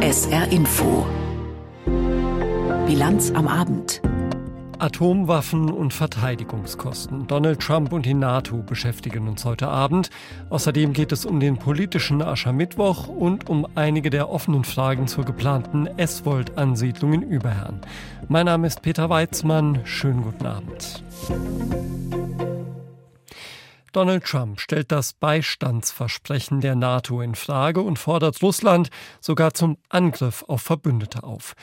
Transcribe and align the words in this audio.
SR 0.00 0.52
Info. 0.52 1.06
Bilanz 2.86 3.32
am 3.32 3.48
Abend. 3.48 4.00
Atomwaffen 4.78 5.70
und 5.70 5.92
Verteidigungskosten. 5.92 7.26
Donald 7.26 7.60
Trump 7.60 7.92
und 7.92 8.06
die 8.06 8.14
NATO 8.14 8.58
beschäftigen 8.58 9.28
uns 9.28 9.44
heute 9.44 9.68
Abend. 9.68 10.10
Außerdem 10.50 10.92
geht 10.92 11.10
es 11.10 11.24
um 11.24 11.40
den 11.40 11.56
politischen 11.56 12.22
Aschermittwoch 12.22 13.08
und 13.08 13.48
um 13.48 13.66
einige 13.74 14.10
der 14.10 14.30
offenen 14.30 14.64
Fragen 14.64 15.06
zur 15.06 15.24
geplanten 15.24 15.86
S-Volt-Ansiedlung 15.96 17.14
in 17.14 17.22
Überherrn. 17.22 17.80
Mein 18.28 18.46
Name 18.46 18.66
ist 18.66 18.82
Peter 18.82 19.10
Weizmann. 19.10 19.80
Schönen 19.84 20.22
guten 20.22 20.46
Abend. 20.46 21.02
Donald 23.94 24.24
Trump 24.24 24.58
stellt 24.58 24.90
das 24.90 25.12
Beistandsversprechen 25.12 26.60
der 26.60 26.74
NATO 26.74 27.20
in 27.20 27.36
Frage 27.36 27.80
und 27.80 27.96
fordert 27.96 28.42
Russland 28.42 28.90
sogar 29.20 29.54
zum 29.54 29.78
Angriff 29.88 30.44
auf 30.48 30.62
Verbündete 30.62 31.22
auf. 31.22 31.54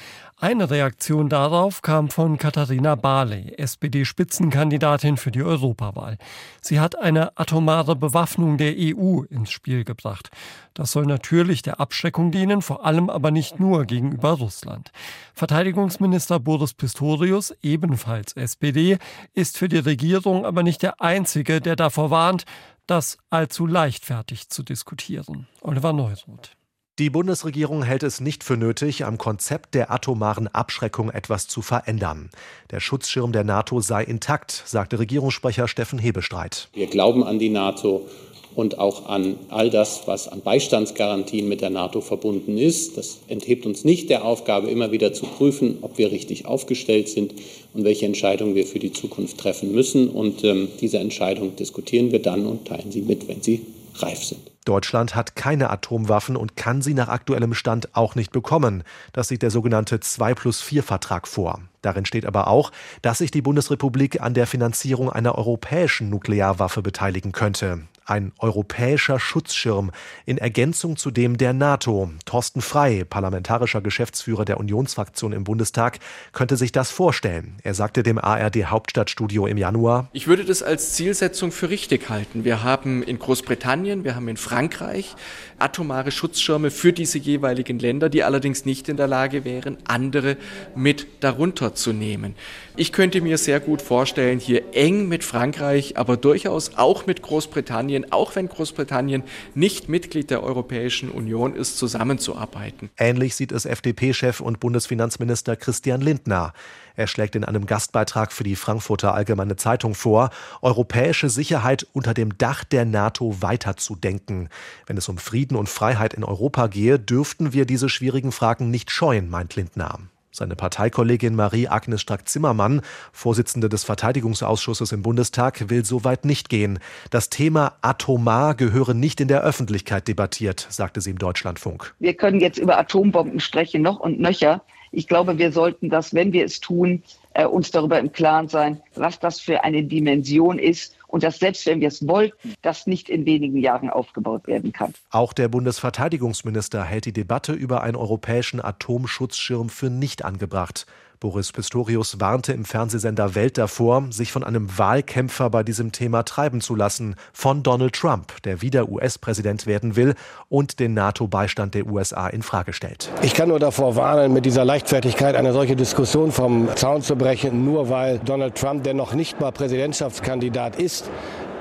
Eine 0.41 0.71
Reaktion 0.71 1.29
darauf 1.29 1.83
kam 1.83 2.09
von 2.09 2.39
Katharina 2.39 2.95
Barley, 2.95 3.53
SPD-Spitzenkandidatin 3.59 5.17
für 5.17 5.29
die 5.29 5.43
Europawahl. 5.43 6.17
Sie 6.61 6.79
hat 6.79 6.97
eine 6.97 7.37
atomare 7.37 7.95
Bewaffnung 7.95 8.57
der 8.57 8.73
EU 8.75 9.21
ins 9.29 9.51
Spiel 9.51 9.83
gebracht. 9.83 10.31
Das 10.73 10.93
soll 10.93 11.05
natürlich 11.05 11.61
der 11.61 11.79
Abschreckung 11.79 12.31
dienen, 12.31 12.63
vor 12.63 12.87
allem 12.87 13.11
aber 13.11 13.29
nicht 13.29 13.59
nur 13.59 13.85
gegenüber 13.85 14.31
Russland. 14.31 14.91
Verteidigungsminister 15.35 16.39
Boris 16.39 16.73
Pistorius, 16.73 17.53
ebenfalls 17.61 18.33
SPD, 18.33 18.97
ist 19.35 19.59
für 19.59 19.69
die 19.69 19.77
Regierung 19.77 20.43
aber 20.47 20.63
nicht 20.63 20.81
der 20.81 20.99
Einzige, 21.01 21.61
der 21.61 21.75
davor 21.75 22.09
warnt, 22.09 22.45
das 22.87 23.19
allzu 23.29 23.67
leichtfertig 23.67 24.49
zu 24.49 24.63
diskutieren. 24.63 25.47
Oliver 25.61 25.93
Neuroth. 25.93 26.57
Die 26.99 27.09
Bundesregierung 27.09 27.83
hält 27.83 28.03
es 28.03 28.19
nicht 28.19 28.43
für 28.43 28.57
nötig, 28.57 29.05
am 29.05 29.17
Konzept 29.17 29.75
der 29.75 29.91
atomaren 29.91 30.49
Abschreckung 30.49 31.09
etwas 31.09 31.47
zu 31.47 31.61
verändern. 31.61 32.29
Der 32.69 32.81
Schutzschirm 32.81 33.31
der 33.31 33.45
NATO 33.45 33.79
sei 33.79 34.03
intakt, 34.03 34.63
sagte 34.65 34.99
Regierungssprecher 34.99 35.69
Steffen 35.69 35.99
Hebestreit. 35.99 36.67
Wir 36.73 36.87
glauben 36.87 37.23
an 37.23 37.39
die 37.39 37.49
NATO 37.49 38.09
und 38.55 38.77
auch 38.77 39.07
an 39.07 39.37
all 39.47 39.69
das, 39.69 40.01
was 40.05 40.27
an 40.27 40.41
Beistandsgarantien 40.41 41.47
mit 41.47 41.61
der 41.61 41.69
NATO 41.69 42.01
verbunden 42.01 42.57
ist. 42.57 42.97
Das 42.97 43.19
enthebt 43.29 43.65
uns 43.65 43.85
nicht 43.85 44.09
der 44.09 44.25
Aufgabe, 44.25 44.69
immer 44.69 44.91
wieder 44.91 45.13
zu 45.13 45.25
prüfen, 45.25 45.77
ob 45.83 45.97
wir 45.97 46.11
richtig 46.11 46.45
aufgestellt 46.45 47.07
sind 47.07 47.33
und 47.73 47.85
welche 47.85 48.05
Entscheidungen 48.05 48.53
wir 48.53 48.65
für 48.65 48.79
die 48.79 48.91
Zukunft 48.91 49.37
treffen 49.37 49.71
müssen. 49.71 50.09
Und 50.09 50.43
ähm, 50.43 50.67
diese 50.81 50.99
Entscheidung 50.99 51.55
diskutieren 51.55 52.11
wir 52.11 52.21
dann 52.21 52.45
und 52.45 52.67
teilen 52.67 52.91
sie 52.91 53.01
mit, 53.01 53.29
wenn 53.29 53.41
sie 53.41 53.65
reif 53.95 54.23
sind. 54.23 54.51
Deutschland 54.65 55.15
hat 55.15 55.35
keine 55.35 55.69
Atomwaffen 55.69 56.35
und 56.35 56.55
kann 56.55 56.81
sie 56.81 56.93
nach 56.93 57.07
aktuellem 57.07 57.53
Stand 57.53 57.95
auch 57.95 58.15
nicht 58.15 58.31
bekommen. 58.31 58.83
Das 59.11 59.27
sieht 59.27 59.41
der 59.41 59.51
sogenannte 59.51 59.99
2 59.99 60.35
plus 60.35 60.61
4 60.61 60.83
Vertrag 60.83 61.27
vor. 61.27 61.61
Darin 61.81 62.05
steht 62.05 62.25
aber 62.25 62.47
auch, 62.47 62.71
dass 63.01 63.19
sich 63.19 63.31
die 63.31 63.41
Bundesrepublik 63.41 64.21
an 64.21 64.33
der 64.33 64.47
Finanzierung 64.47 65.09
einer 65.09 65.35
europäischen 65.37 66.09
Nuklearwaffe 66.09 66.81
beteiligen 66.81 67.31
könnte 67.31 67.81
ein 68.11 68.33
europäischer 68.39 69.19
Schutzschirm 69.19 69.91
in 70.25 70.37
Ergänzung 70.37 70.97
zu 70.97 71.11
dem 71.11 71.37
der 71.37 71.53
NATO. 71.53 72.11
Thorsten 72.25 72.61
Frey, 72.61 73.05
parlamentarischer 73.05 73.81
Geschäftsführer 73.81 74.43
der 74.43 74.59
Unionsfraktion 74.59 75.33
im 75.33 75.43
Bundestag, 75.43 75.99
könnte 76.33 76.57
sich 76.57 76.71
das 76.71 76.91
vorstellen. 76.91 77.55
Er 77.63 77.73
sagte 77.73 78.03
dem 78.03 78.17
ARD 78.17 78.65
Hauptstadtstudio 78.65 79.47
im 79.47 79.57
Januar, 79.57 80.09
Ich 80.11 80.27
würde 80.27 80.45
das 80.45 80.61
als 80.63 80.93
Zielsetzung 80.93 81.51
für 81.51 81.69
richtig 81.69 82.09
halten. 82.09 82.43
Wir 82.43 82.63
haben 82.63 83.01
in 83.03 83.17
Großbritannien, 83.17 84.03
wir 84.03 84.15
haben 84.15 84.27
in 84.27 84.37
Frankreich 84.37 85.15
atomare 85.57 86.11
Schutzschirme 86.11 86.69
für 86.69 86.91
diese 86.91 87.17
jeweiligen 87.17 87.79
Länder, 87.79 88.09
die 88.09 88.23
allerdings 88.23 88.65
nicht 88.65 88.89
in 88.89 88.97
der 88.97 89.07
Lage 89.07 89.45
wären, 89.45 89.77
andere 89.85 90.37
mit 90.75 91.07
darunter 91.21 91.70
zu 91.73 91.93
nehmen. 91.93 92.35
Ich 92.75 92.91
könnte 92.91 93.21
mir 93.21 93.37
sehr 93.37 93.59
gut 93.59 93.81
vorstellen, 93.81 94.39
hier 94.39 94.73
eng 94.73 95.07
mit 95.07 95.23
Frankreich, 95.23 95.97
aber 95.97 96.17
durchaus 96.17 96.77
auch 96.77 97.05
mit 97.05 97.21
Großbritannien, 97.21 98.11
auch 98.11 98.35
wenn 98.35 98.47
Großbritannien 98.47 99.23
nicht 99.55 99.89
Mitglied 99.89 100.29
der 100.29 100.43
Europäischen 100.43 101.09
Union 101.09 101.55
ist, 101.55 101.77
zusammenzuarbeiten. 101.77 102.89
Ähnlich 102.97 103.35
sieht 103.35 103.51
es 103.51 103.65
FDP-Chef 103.65 104.39
und 104.39 104.59
Bundesfinanzminister 104.59 105.55
Christian 105.55 106.01
Lindner. 106.01 106.53
Er 106.95 107.07
schlägt 107.07 107.35
in 107.35 107.43
einem 107.43 107.65
Gastbeitrag 107.65 108.31
für 108.31 108.43
die 108.43 108.55
Frankfurter 108.55 109.13
Allgemeine 109.13 109.55
Zeitung 109.55 109.95
vor, 109.95 110.29
europäische 110.61 111.29
Sicherheit 111.29 111.87
unter 111.93 112.13
dem 112.13 112.37
Dach 112.37 112.63
der 112.63 112.85
NATO 112.85 113.41
weiterzudenken. 113.41 114.49
Wenn 114.87 114.97
es 114.97 115.09
um 115.09 115.17
Frieden 115.17 115.55
und 115.55 115.69
Freiheit 115.69 116.13
in 116.13 116.23
Europa 116.23 116.67
gehe, 116.67 116.99
dürften 116.99 117.53
wir 117.53 117.65
diese 117.65 117.89
schwierigen 117.89 118.31
Fragen 118.31 118.69
nicht 118.69 118.91
scheuen, 118.91 119.29
meint 119.29 119.55
Lindner. 119.55 119.99
Seine 120.33 120.55
Parteikollegin 120.55 121.35
Marie-Agnes 121.35 121.99
Strack-Zimmermann, 121.99 122.81
Vorsitzende 123.11 123.67
des 123.67 123.83
Verteidigungsausschusses 123.83 124.93
im 124.93 125.01
Bundestag, 125.01 125.69
will 125.69 125.83
so 125.83 126.05
weit 126.05 126.23
nicht 126.23 126.47
gehen. 126.47 126.79
Das 127.09 127.29
Thema 127.29 127.73
atomar 127.81 128.55
gehöre 128.55 128.93
nicht 128.93 129.19
in 129.19 129.27
der 129.27 129.43
Öffentlichkeit 129.43 130.07
debattiert, 130.07 130.67
sagte 130.69 131.01
sie 131.01 131.09
im 131.09 131.17
Deutschlandfunk. 131.17 131.93
Wir 131.99 132.13
können 132.13 132.39
jetzt 132.39 132.57
über 132.57 132.77
Atombomben 132.77 133.41
sprechen, 133.41 133.81
noch 133.81 133.99
und 133.99 134.21
nöcher. 134.21 134.61
Ich 134.93 135.09
glaube, 135.09 135.37
wir 135.37 135.51
sollten 135.51 135.89
das, 135.89 136.13
wenn 136.13 136.31
wir 136.31 136.45
es 136.45 136.61
tun, 136.61 137.03
äh, 137.33 137.45
uns 137.45 137.71
darüber 137.71 137.99
im 137.99 138.13
Klaren 138.13 138.47
sein, 138.47 138.81
was 138.95 139.19
das 139.19 139.41
für 139.41 139.65
eine 139.65 139.83
Dimension 139.83 140.59
ist 140.59 140.95
und 141.11 141.23
dass 141.23 141.37
selbst 141.39 141.65
wenn 141.65 141.81
wir 141.81 141.89
es 141.89 142.07
wollten, 142.07 142.55
das 142.61 142.87
nicht 142.87 143.09
in 143.09 143.25
wenigen 143.25 143.57
Jahren 143.57 143.89
aufgebaut 143.89 144.47
werden 144.47 144.71
kann. 144.71 144.93
Auch 145.09 145.33
der 145.33 145.49
Bundesverteidigungsminister 145.49 146.83
hält 146.83 147.05
die 147.05 147.13
Debatte 147.13 147.53
über 147.53 147.83
einen 147.83 147.95
europäischen 147.95 148.63
Atomschutzschirm 148.63 149.69
für 149.69 149.89
nicht 149.89 150.25
angebracht. 150.25 150.85
Boris 151.21 151.51
Pistorius 151.51 152.19
warnte 152.19 152.51
im 152.51 152.65
Fernsehsender 152.65 153.35
Welt 153.35 153.59
davor, 153.59 154.05
sich 154.09 154.31
von 154.31 154.43
einem 154.43 154.79
Wahlkämpfer 154.79 155.51
bei 155.51 155.61
diesem 155.61 155.91
Thema 155.91 156.23
treiben 156.23 156.61
zu 156.61 156.73
lassen, 156.73 157.15
von 157.31 157.61
Donald 157.61 157.93
Trump, 157.93 158.41
der 158.41 158.63
wieder 158.63 158.89
US-Präsident 158.89 159.67
werden 159.67 159.95
will 159.95 160.15
und 160.49 160.79
den 160.79 160.95
NATO-Beistand 160.95 161.75
der 161.75 161.85
USA 161.85 162.25
in 162.25 162.41
Frage 162.41 162.73
stellt. 162.73 163.11
Ich 163.21 163.35
kann 163.35 163.49
nur 163.49 163.59
davor 163.59 163.95
warnen, 163.95 164.33
mit 164.33 164.47
dieser 164.47 164.65
Leichtfertigkeit 164.65 165.35
eine 165.35 165.53
solche 165.53 165.75
Diskussion 165.75 166.31
vom 166.31 166.75
Zaun 166.75 167.03
zu 167.03 167.15
brechen, 167.15 167.65
nur 167.65 167.89
weil 167.89 168.17
Donald 168.17 168.55
Trump, 168.55 168.83
der 168.83 168.95
noch 168.95 169.13
nicht 169.13 169.39
mal 169.39 169.51
Präsidentschaftskandidat 169.51 170.77
ist, 170.77 171.11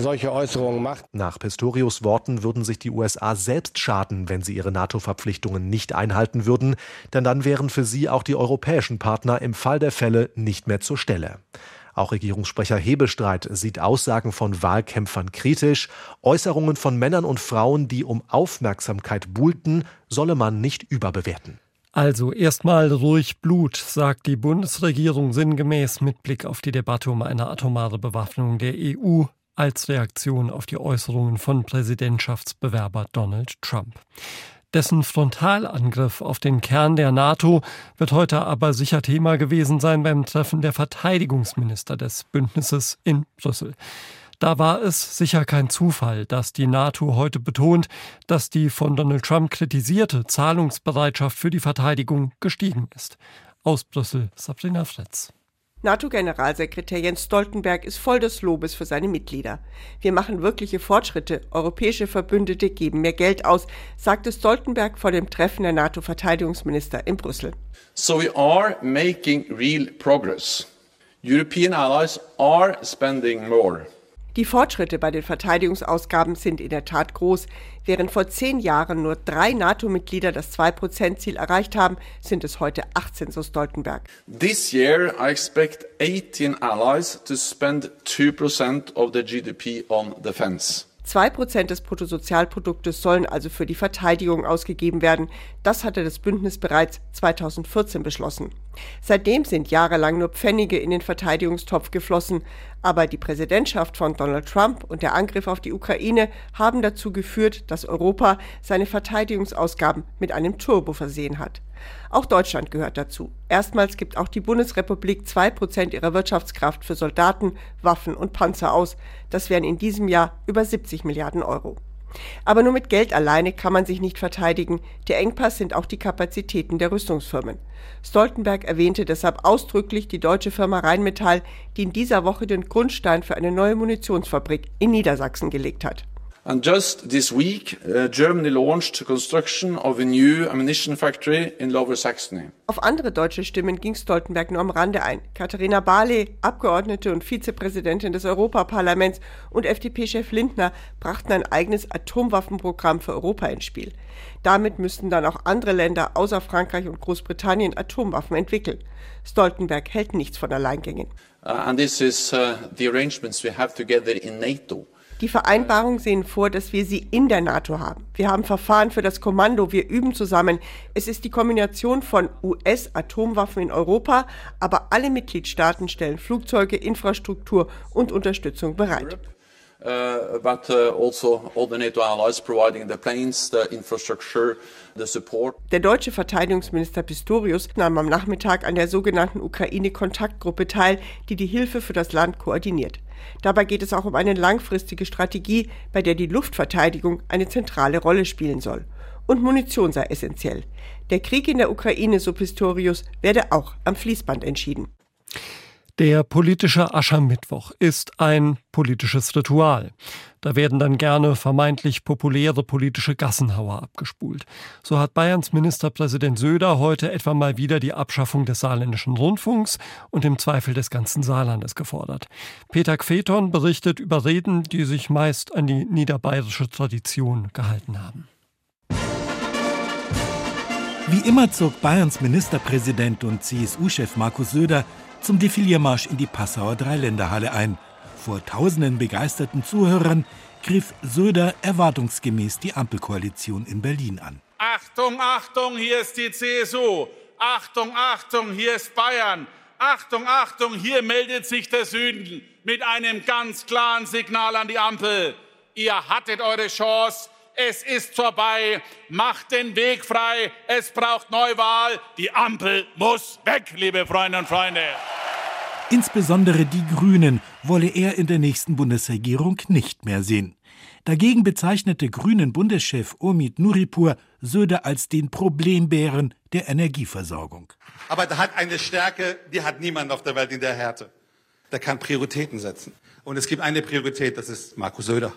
solche 0.00 0.33
Äußerungen 0.33 0.83
macht. 0.83 1.05
Nach 1.12 1.38
Pistorius 1.38 2.03
Worten 2.03 2.43
würden 2.43 2.65
sich 2.65 2.78
die 2.78 2.91
USA 2.91 3.37
selbst 3.37 3.78
schaden, 3.78 4.28
wenn 4.28 4.43
sie 4.43 4.55
ihre 4.55 4.72
NATO-Verpflichtungen 4.72 5.69
nicht 5.69 5.94
einhalten 5.94 6.47
würden, 6.47 6.77
denn 7.12 7.25
dann 7.25 7.44
wären 7.44 7.71
für 7.71 7.84
sie 7.84 8.09
auch 8.09 8.22
die 8.22 8.37
europäischen 8.37 8.99
Partner 8.99 9.41
im 9.43 9.55
Fall 9.55 9.78
der 9.78 9.93
Fälle 9.93 10.31
nicht 10.34 10.66
mehr 10.66 10.81
zur 10.81 10.99
Stelle. 10.99 11.39
Auch 11.94 12.12
Regierungssprecher 12.12 12.77
Hebestreit 12.77 13.49
sieht 13.50 13.78
Aussagen 13.78 14.33
von 14.33 14.62
Wahlkämpfern 14.62 15.33
kritisch. 15.33 15.89
Äußerungen 16.22 16.77
von 16.77 16.97
Männern 16.97 17.25
und 17.25 17.41
Frauen, 17.41 17.89
die 17.89 18.05
um 18.05 18.22
Aufmerksamkeit 18.28 19.34
buhlten, 19.34 19.84
solle 20.09 20.34
man 20.34 20.60
nicht 20.60 20.84
überbewerten. 20.84 21.59
Also 21.93 22.33
erstmal 22.33 22.93
ruhig 22.93 23.41
Blut, 23.41 23.77
sagt 23.77 24.27
die 24.27 24.37
Bundesregierung 24.37 25.33
sinngemäß 25.33 26.00
mit 26.00 26.22
Blick 26.22 26.44
auf 26.44 26.60
die 26.60 26.71
Debatte 26.71 27.10
um 27.10 27.22
eine 27.22 27.49
atomare 27.49 27.99
Bewaffnung 27.99 28.59
der 28.59 28.75
EU 28.78 29.25
als 29.56 29.88
Reaktion 29.88 30.50
auf 30.50 30.66
die 30.66 30.78
Äußerungen 30.78 31.38
von 31.38 31.65
Präsidentschaftsbewerber 31.65 33.06
Donald 33.12 33.55
Trump. 33.62 34.00
Dessen 34.72 35.03
Frontalangriff 35.03 36.21
auf 36.21 36.38
den 36.38 36.61
Kern 36.61 36.94
der 36.94 37.11
NATO 37.11 37.60
wird 37.97 38.12
heute 38.12 38.43
aber 38.43 38.72
sicher 38.72 39.03
Thema 39.03 39.37
gewesen 39.37 39.81
sein 39.81 40.05
beim 40.05 40.25
Treffen 40.25 40.60
der 40.60 40.72
Verteidigungsminister 40.72 41.97
des 41.97 42.25
Bündnisses 42.25 42.99
in 43.03 43.27
Brüssel. 43.37 43.75
Da 44.39 44.59
war 44.59 44.81
es 44.81 45.19
sicher 45.19 45.44
kein 45.44 45.69
Zufall, 45.69 46.25
dass 46.25 46.53
die 46.53 46.66
NATO 46.66 47.15
heute 47.16 47.41
betont, 47.41 47.89
dass 48.27 48.49
die 48.49 48.71
von 48.71 48.97
Donald 48.97 49.24
Trump 49.24 49.51
kritisierte 49.51 50.24
Zahlungsbereitschaft 50.24 51.36
für 51.36 51.51
die 51.51 51.60
Verteidigung 51.60 52.33
gestiegen 52.41 52.89
ist. 52.95 53.19
Aus 53.65 53.84
Brüssel 53.84 54.30
Sabrina 54.36 54.84
Fretz. 54.86 55.33
NATO-Generalsekretär 55.82 56.98
Jens 56.98 57.24
Stoltenberg 57.24 57.86
ist 57.86 57.97
voll 57.97 58.21
des 58.21 58.42
Lobes 58.42 58.74
für 58.74 58.84
seine 58.84 59.09
Mitglieder. 59.09 59.60
Wir 60.03 60.12
machen 60.12 60.42
wirkliche 60.42 60.78
Fortschritte. 60.78 61.41
Europäische 61.50 62.06
Verbündete 62.06 62.68
geben 62.68 63.00
mehr 63.00 63.15
Geld 63.15 63.47
aus, 63.47 63.66
sagte 63.97 64.30
Stoltenberg 64.30 64.98
vor 64.98 65.10
dem 65.10 65.30
Treffen 65.30 65.62
der 65.62 65.72
NATO-Verteidigungsminister 65.72 67.06
in 67.06 67.16
Brüssel. 67.16 67.53
So 67.94 68.21
we 68.22 68.30
are 68.36 68.77
making 68.82 69.47
real 69.50 69.86
progress. 69.86 70.66
European 71.22 71.72
allies 71.72 72.21
are 72.36 72.76
spending 72.84 73.48
more. 73.48 73.86
Die 74.36 74.44
Fortschritte 74.44 74.98
bei 74.98 75.10
den 75.10 75.22
Verteidigungsausgaben 75.22 76.36
sind 76.36 76.60
in 76.60 76.68
der 76.68 76.84
Tat 76.84 77.15
groß. 77.15 77.47
Während 77.84 78.12
vor 78.12 78.28
zehn 78.28 78.60
Jahren 78.60 79.03
nur 79.03 79.16
drei 79.16 79.53
NATO-Mitglieder 79.53 80.30
das 80.30 80.56
2%-Ziel 80.56 81.36
erreicht 81.36 81.74
haben, 81.74 81.97
sind 82.21 82.44
es 82.44 82.60
heute 82.60 82.82
18, 82.94 83.32
so 83.32 83.42
Stoltenberg. 83.42 84.03
This 84.27 84.72
year 84.72 85.15
I 85.21 85.30
expect 85.30 85.86
18 86.00 86.62
allies 86.62 87.18
to 87.24 87.34
spend 87.34 87.91
2% 88.04 88.94
of 88.94 89.10
the 89.12 89.24
GDP 89.24 89.84
on 89.88 90.15
defense. 90.22 90.84
Zwei 91.03 91.28
Prozent 91.28 91.71
des 91.71 91.80
Bruttosozialproduktes 91.80 93.03
sollen 93.03 93.26
also 93.26 93.48
für 93.48 93.66
die 93.66 93.74
Verteidigung 93.74 94.47
ausgegeben 94.47 95.03
werden. 95.03 95.28
Das 95.65 95.83
hatte 95.83 96.04
das 96.04 96.21
Bündnis 96.21 96.59
bereits 96.59 97.00
2014 97.15 98.04
beschlossen. 98.04 98.50
Seitdem 99.01 99.45
sind 99.45 99.71
jahrelang 99.71 100.19
nur 100.19 100.28
Pfennige 100.28 100.78
in 100.78 100.91
den 100.91 101.01
Verteidigungstopf 101.01 101.91
geflossen, 101.91 102.43
aber 102.83 103.07
die 103.07 103.19
Präsidentschaft 103.19 103.97
von 103.97 104.15
Donald 104.15 104.47
Trump 104.47 104.84
und 104.84 105.03
der 105.03 105.15
Angriff 105.15 105.47
auf 105.47 105.61
die 105.61 105.72
Ukraine 105.72 106.28
haben 106.55 106.81
dazu 106.81 107.13
geführt, 107.13 107.71
dass 107.71 107.84
Europa 107.84 108.39
seine 108.63 108.87
Verteidigungsausgaben 108.87 110.05
mit 110.19 110.33
einem 110.33 110.59
Turbo 110.59 110.93
versehen 110.93 111.39
hat. 111.39 111.61
Auch 112.11 112.27
Deutschland 112.27 112.71
gehört 112.71 112.97
dazu. 112.97 113.33
Erstmals 113.49 113.97
gibt 113.97 114.17
auch 114.17 114.28
die 114.28 114.41
Bundesrepublik 114.41 115.27
zwei 115.27 115.51
Prozent 115.51 115.95
ihrer 115.95 116.15
Wirtschaftskraft 116.15 116.84
für 116.84 116.95
Soldaten, 116.95 117.57
Waffen 117.83 118.15
und 118.15 118.33
Panzer 118.33 118.72
aus. 118.72 118.97
Das 119.31 119.51
wären 119.51 119.65
in 119.65 119.78
diesem 119.78 120.09
Jahr 120.09 120.39
über 120.47 120.65
70 120.65 121.05
Milliarden 121.05 121.43
Euro. 121.43 121.77
Aber 122.45 122.62
nur 122.62 122.72
mit 122.72 122.89
Geld 122.89 123.12
alleine 123.12 123.53
kann 123.53 123.72
man 123.72 123.86
sich 123.86 124.01
nicht 124.01 124.18
verteidigen. 124.18 124.80
Der 125.09 125.18
Engpass 125.18 125.59
sind 125.59 125.74
auch 125.74 125.86
die 125.86 125.98
Kapazitäten 125.98 126.78
der 126.78 126.92
Rüstungsfirmen. 126.92 127.59
Stoltenberg 128.03 128.65
erwähnte 128.65 129.04
deshalb 129.04 129.45
ausdrücklich 129.45 130.09
die 130.09 130.21
deutsche 130.21 130.51
Firma 130.51 130.80
Rheinmetall, 130.80 131.42
die 131.77 131.83
in 131.84 131.92
dieser 131.92 132.24
Woche 132.24 132.47
den 132.47 132.68
Grundstein 132.68 133.22
für 133.22 133.36
eine 133.36 133.53
neue 133.53 133.77
Munitionsfabrik 133.77 134.68
in 134.78 134.91
Niedersachsen 134.91 135.51
gelegt 135.51 135.84
hat. 135.84 136.04
And 136.42 136.65
just 136.65 137.10
this 137.10 137.31
week, 137.31 137.78
uh, 137.84 138.09
Germany 138.09 138.48
launched 138.48 139.04
construction 139.04 139.77
of 139.77 139.98
a 139.98 140.04
new 140.04 140.48
ammunition 140.48 140.97
factory 140.97 141.53
in 141.59 141.69
Lower 141.69 141.97
Saxony. 141.97 142.51
Auf 142.66 142.83
andere 142.83 143.13
deutsche 143.13 143.45
Stimmen 143.45 143.78
ging 143.78 143.95
Stoltenberg 143.95 144.51
nur 144.51 144.63
am 144.63 144.71
Rande 144.71 145.03
ein. 145.03 145.21
Katharina 145.34 145.81
Barley, 145.81 146.37
Abgeordnete 146.41 147.13
und 147.13 147.25
Vizepräsidentin 147.25 148.15
des 148.15 148.25
Europaparlaments 148.25 149.21
und 149.51 149.66
FDP-Chef 149.66 150.33
Lindner 150.33 150.72
brachten 150.98 151.33
ein 151.33 151.45
eigenes 151.45 151.91
Atomwaffenprogramm 151.91 153.01
für 153.01 153.13
Europa 153.13 153.47
ins 153.47 153.66
Spiel. 153.66 153.93
Damit 154.43 154.78
müssten 154.78 155.10
dann 155.10 155.27
auch 155.27 155.45
andere 155.45 155.72
Länder 155.72 156.13
außer 156.15 156.41
Frankreich 156.41 156.89
und 156.89 157.01
Großbritannien 157.01 157.77
Atomwaffen 157.77 158.36
entwickeln. 158.36 158.83
Stoltenberg 159.25 159.91
hält 159.93 160.15
nichts 160.15 160.39
von 160.39 160.51
Alleingängen. 160.51 161.09
Uh, 161.45 161.48
and 161.51 161.78
this 161.78 162.01
is 162.01 162.33
uh, 162.33 162.57
the 162.77 162.89
arrangements 162.89 163.45
we 163.45 163.51
have 163.51 163.75
together 163.75 164.13
in 164.22 164.39
NATO. 164.39 164.86
Die 165.21 165.28
Vereinbarungen 165.28 165.99
sehen 165.99 166.25
vor, 166.25 166.49
dass 166.49 166.72
wir 166.72 166.87
sie 166.87 167.07
in 167.11 167.28
der 167.28 167.43
NATO 167.43 167.78
haben. 167.78 168.07
Wir 168.15 168.31
haben 168.31 168.43
Verfahren 168.43 168.91
für 168.91 169.03
das 169.03 169.21
Kommando, 169.21 169.71
wir 169.71 169.89
üben 169.89 170.15
zusammen. 170.15 170.59
Es 170.95 171.09
ist 171.09 171.25
die 171.25 171.31
Kombination 171.31 172.01
von 172.03 172.31
US-Atomwaffen 172.43 173.65
in 173.65 173.71
Europa, 173.71 174.27
aber 174.61 174.87
alle 174.91 175.11
Mitgliedstaaten 175.11 175.89
stellen 175.89 176.19
Flugzeuge, 176.19 176.77
Infrastruktur 176.77 177.69
und 177.93 178.13
Unterstützung 178.13 178.77
bereit. 178.77 179.19
Uh, 179.82 180.38
but 180.42 180.68
uh, 180.68 180.91
also 180.94 181.50
all 181.54 181.66
the 181.66 181.78
NATO 181.78 182.03
allies 182.03 182.38
providing 182.38 182.86
the 182.86 182.98
planes, 182.98 183.48
the 183.48 183.66
infrastructure, 183.72 184.59
the 184.94 185.06
support. 185.06 185.56
Der 185.72 185.80
deutsche 185.80 186.12
Verteidigungsminister 186.12 187.03
Pistorius 187.03 187.66
nahm 187.77 187.97
am 187.97 188.06
Nachmittag 188.06 188.66
an 188.66 188.74
der 188.74 188.88
sogenannten 188.88 189.41
Ukraine-Kontaktgruppe 189.41 190.66
teil, 190.66 190.98
die 191.30 191.36
die 191.36 191.47
Hilfe 191.47 191.80
für 191.80 191.94
das 191.94 192.12
Land 192.12 192.38
koordiniert. 192.38 192.98
Dabei 193.41 193.65
geht 193.65 193.82
es 193.82 193.94
auch 193.94 194.04
um 194.04 194.15
eine 194.16 194.34
langfristige 194.34 195.06
Strategie, 195.06 195.71
bei 195.94 196.03
der 196.03 196.15
die 196.15 196.26
Luftverteidigung 196.26 197.22
eine 197.28 197.48
zentrale 197.48 197.98
Rolle 197.98 198.26
spielen 198.26 198.60
soll. 198.60 198.84
Und 199.26 199.42
Munition 199.42 199.92
sei 199.92 200.03
essentiell. 200.04 200.65
Der 201.09 201.21
Krieg 201.21 201.48
in 201.48 201.56
der 201.56 201.71
Ukraine, 201.71 202.21
so 202.21 202.34
Pistorius, 202.34 203.04
werde 203.22 203.50
auch 203.50 203.76
am 203.84 203.97
Fließband 203.97 204.44
entschieden. 204.44 204.88
Der 206.00 206.22
politische 206.22 206.94
Aschermittwoch 206.94 207.72
ist 207.78 208.18
ein 208.18 208.56
politisches 208.72 209.36
Ritual. 209.36 209.91
Da 210.41 210.56
werden 210.56 210.78
dann 210.78 210.97
gerne 210.97 211.36
vermeintlich 211.36 212.04
populäre 212.04 212.62
politische 212.62 213.14
Gassenhauer 213.14 213.82
abgespult. 213.82 214.47
So 214.82 214.98
hat 214.98 215.12
Bayerns 215.12 215.52
Ministerpräsident 215.52 216.38
Söder 216.38 216.78
heute 216.78 217.12
etwa 217.12 217.34
mal 217.34 217.58
wieder 217.58 217.80
die 217.80 217.92
Abschaffung 217.92 218.47
des 218.47 218.60
saarländischen 218.60 219.14
Rundfunks 219.14 219.76
und 220.08 220.24
im 220.24 220.38
Zweifel 220.38 220.72
des 220.72 220.88
ganzen 220.88 221.22
Saarlandes 221.22 221.74
gefordert. 221.74 222.28
Peter 222.72 222.97
Queton 222.97 223.50
berichtet 223.50 224.00
über 224.00 224.24
Reden, 224.24 224.62
die 224.62 224.84
sich 224.84 225.10
meist 225.10 225.54
an 225.54 225.66
die 225.66 225.84
niederbayerische 225.84 226.70
Tradition 226.70 227.48
gehalten 227.52 228.02
haben. 228.02 228.26
Wie 231.12 231.28
immer 231.28 231.50
zog 231.50 231.80
Bayerns 231.80 232.20
Ministerpräsident 232.20 233.24
und 233.24 233.42
CSU-Chef 233.42 234.16
Markus 234.16 234.52
Söder 234.52 234.84
zum 235.21 235.39
Defiliermarsch 235.39 236.07
in 236.07 236.17
die 236.17 236.27
Passauer 236.27 236.77
Dreiländerhalle 236.77 237.53
ein. 237.53 237.78
Vor 238.17 238.45
tausenden 238.45 238.99
begeisterten 238.99 239.65
Zuhörern 239.65 240.27
griff 240.63 240.93
Söder 241.03 241.55
erwartungsgemäß 241.63 242.59
die 242.59 242.75
Ampelkoalition 242.75 243.67
in 243.67 243.81
Berlin 243.81 244.19
an. 244.19 244.41
Achtung, 244.59 245.21
Achtung, 245.21 245.77
hier 245.78 246.01
ist 246.01 246.17
die 246.17 246.31
CSU. 246.31 247.07
Achtung, 247.39 247.93
Achtung, 247.95 248.53
hier 248.53 248.75
ist 248.77 248.95
Bayern. 248.95 249.47
Achtung, 249.78 250.27
Achtung, 250.27 250.75
hier 250.75 251.01
meldet 251.01 251.47
sich 251.47 251.71
der 251.71 251.87
Süden 251.87 252.43
mit 252.65 252.83
einem 252.83 253.25
ganz 253.25 253.65
klaren 253.65 254.05
Signal 254.05 254.55
an 254.57 254.69
die 254.69 254.78
Ampel. 254.78 255.34
Ihr 255.75 256.09
hattet 256.09 256.43
eure 256.43 256.67
Chance. 256.67 257.31
Es 257.54 257.82
ist 257.82 258.14
vorbei. 258.14 258.82
Macht 259.08 259.52
den 259.52 259.76
Weg 259.76 260.04
frei. 260.04 260.52
Es 260.66 260.90
braucht 260.90 261.30
Neuwahl. 261.30 262.00
Die 262.16 262.30
Ampel 262.32 262.87
muss 262.97 263.38
weg, 263.44 263.73
liebe 263.76 264.06
Freunde 264.06 264.38
und 264.38 264.49
Freunde. 264.49 264.82
Insbesondere 265.90 266.66
die 266.66 266.85
Grünen 266.94 267.40
wolle 267.62 267.88
er 267.88 268.16
in 268.16 268.26
der 268.26 268.38
nächsten 268.38 268.76
Bundesregierung 268.76 269.61
nicht 269.68 270.04
mehr 270.04 270.23
sehen. 270.23 270.56
Dagegen 271.04 271.42
bezeichnete 271.42 272.08
Grünen-Bundeschef 272.08 273.16
Omid 273.18 273.58
Nuripur 273.58 274.16
Söder 274.40 274.85
als 274.85 275.08
den 275.08 275.30
Problembären 275.30 276.35
der 276.52 276.68
Energieversorgung. 276.68 277.73
Aber 278.08 278.26
der 278.26 278.38
hat 278.38 278.56
eine 278.56 278.78
Stärke, 278.78 279.38
die 279.52 279.62
hat 279.62 279.80
niemand 279.80 280.12
auf 280.12 280.23
der 280.23 280.35
Welt 280.35 280.52
in 280.52 280.61
der 280.61 280.75
Härte. 280.75 281.11
Der 281.73 281.78
kann 281.78 281.99
Prioritäten 281.99 282.58
setzen. 282.58 282.92
Und 283.25 283.37
es 283.37 283.47
gibt 283.47 283.62
eine 283.62 283.82
Priorität, 283.82 284.37
das 284.37 284.49
ist 284.49 284.78
Markus 284.78 285.06
Söder. 285.06 285.32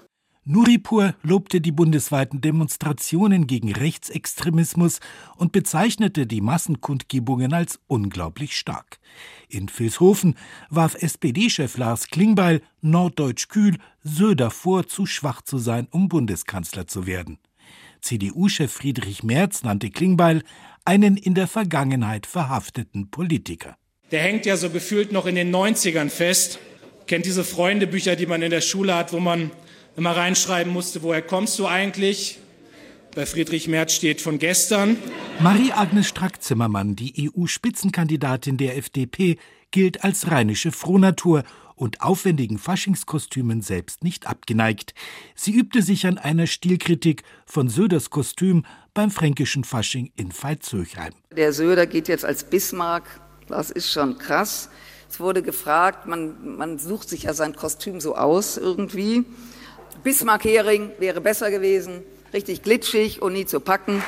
Nuripur 0.45 1.15
lobte 1.23 1.61
die 1.61 1.71
bundesweiten 1.71 2.41
Demonstrationen 2.41 3.47
gegen 3.47 3.71
Rechtsextremismus 3.71 4.99
und 5.37 5.53
bezeichnete 5.53 6.27
die 6.27 6.41
Massenkundgebungen 6.41 7.53
als 7.53 7.79
unglaublich 7.87 8.57
stark. 8.57 8.99
In 9.47 9.69
Vilshofen 9.69 10.35
warf 10.69 10.95
SPD-Chef 10.95 11.77
Lars 11.77 12.07
Klingbeil 12.07 12.61
norddeutsch 12.81 13.47
kühl 13.47 13.77
Söder 14.03 14.51
vor, 14.51 14.85
zu 14.85 15.05
schwach 15.05 15.41
zu 15.43 15.59
sein, 15.59 15.87
um 15.91 16.09
Bundeskanzler 16.09 16.87
zu 16.87 17.07
werden. 17.07 17.37
CDU-Chef 18.01 18.69
Friedrich 18.69 19.23
Merz 19.23 19.63
nannte 19.63 19.89
Klingbeil 19.91 20.43
einen 20.83 21.15
in 21.15 21.35
der 21.35 21.47
Vergangenheit 21.47 22.25
verhafteten 22.25 23.09
Politiker. 23.09 23.77
Der 24.11 24.21
hängt 24.21 24.45
ja 24.45 24.57
so 24.57 24.69
gefühlt 24.69 25.13
noch 25.13 25.25
in 25.25 25.35
den 25.35 25.55
90ern 25.55 26.09
fest. 26.09 26.59
Kennt 27.07 27.25
diese 27.25 27.45
Freundebücher, 27.45 28.17
die 28.17 28.25
man 28.25 28.41
in 28.41 28.51
der 28.51 28.59
Schule 28.59 28.93
hat, 28.93 29.13
wo 29.13 29.21
man 29.21 29.51
immer 29.95 30.15
reinschreiben 30.15 30.71
musste, 30.71 31.03
woher 31.03 31.21
kommst 31.21 31.59
du 31.59 31.67
eigentlich? 31.67 32.39
Bei 33.15 33.25
Friedrich 33.25 33.67
Merz 33.67 33.93
steht 33.93 34.21
von 34.21 34.39
gestern. 34.39 34.97
Marie-Agnes 35.39 36.07
Strack-Zimmermann, 36.07 36.95
die 36.95 37.29
EU-Spitzenkandidatin 37.29 38.57
der 38.57 38.77
FDP, 38.77 39.37
gilt 39.69 40.03
als 40.03 40.31
rheinische 40.31 40.71
Frohnatur 40.71 41.43
und 41.75 42.01
aufwendigen 42.01 42.57
Faschingskostümen 42.57 43.61
selbst 43.61 44.03
nicht 44.03 44.27
abgeneigt. 44.27 44.93
Sie 45.35 45.51
übte 45.51 45.81
sich 45.81 46.07
an 46.07 46.17
einer 46.17 46.47
Stilkritik 46.47 47.23
von 47.45 47.69
Söders 47.69 48.09
Kostüm 48.09 48.65
beim 48.93 49.11
fränkischen 49.11 49.63
Fasching 49.63 50.11
in 50.15 50.31
Veitshöchheim. 50.31 51.13
Der 51.35 51.53
Söder 51.53 51.85
geht 51.87 52.07
jetzt 52.07 52.25
als 52.25 52.43
Bismarck. 52.43 53.03
Das 53.47 53.69
ist 53.69 53.91
schon 53.91 54.17
krass. 54.17 54.69
Es 55.09 55.19
wurde 55.19 55.43
gefragt, 55.43 56.07
man, 56.07 56.57
man 56.57 56.79
sucht 56.79 57.09
sich 57.09 57.23
ja 57.23 57.33
sein 57.33 57.55
Kostüm 57.55 57.99
so 57.99 58.15
aus 58.15 58.57
irgendwie. 58.57 59.25
Bismarck-Hering 60.03 60.91
wäre 60.99 61.21
besser 61.21 61.49
gewesen, 61.49 62.01
richtig 62.33 62.61
glitschig 62.61 63.21
und 63.21 63.33
nie 63.33 63.45
zu 63.45 63.59
packen. 63.59 64.03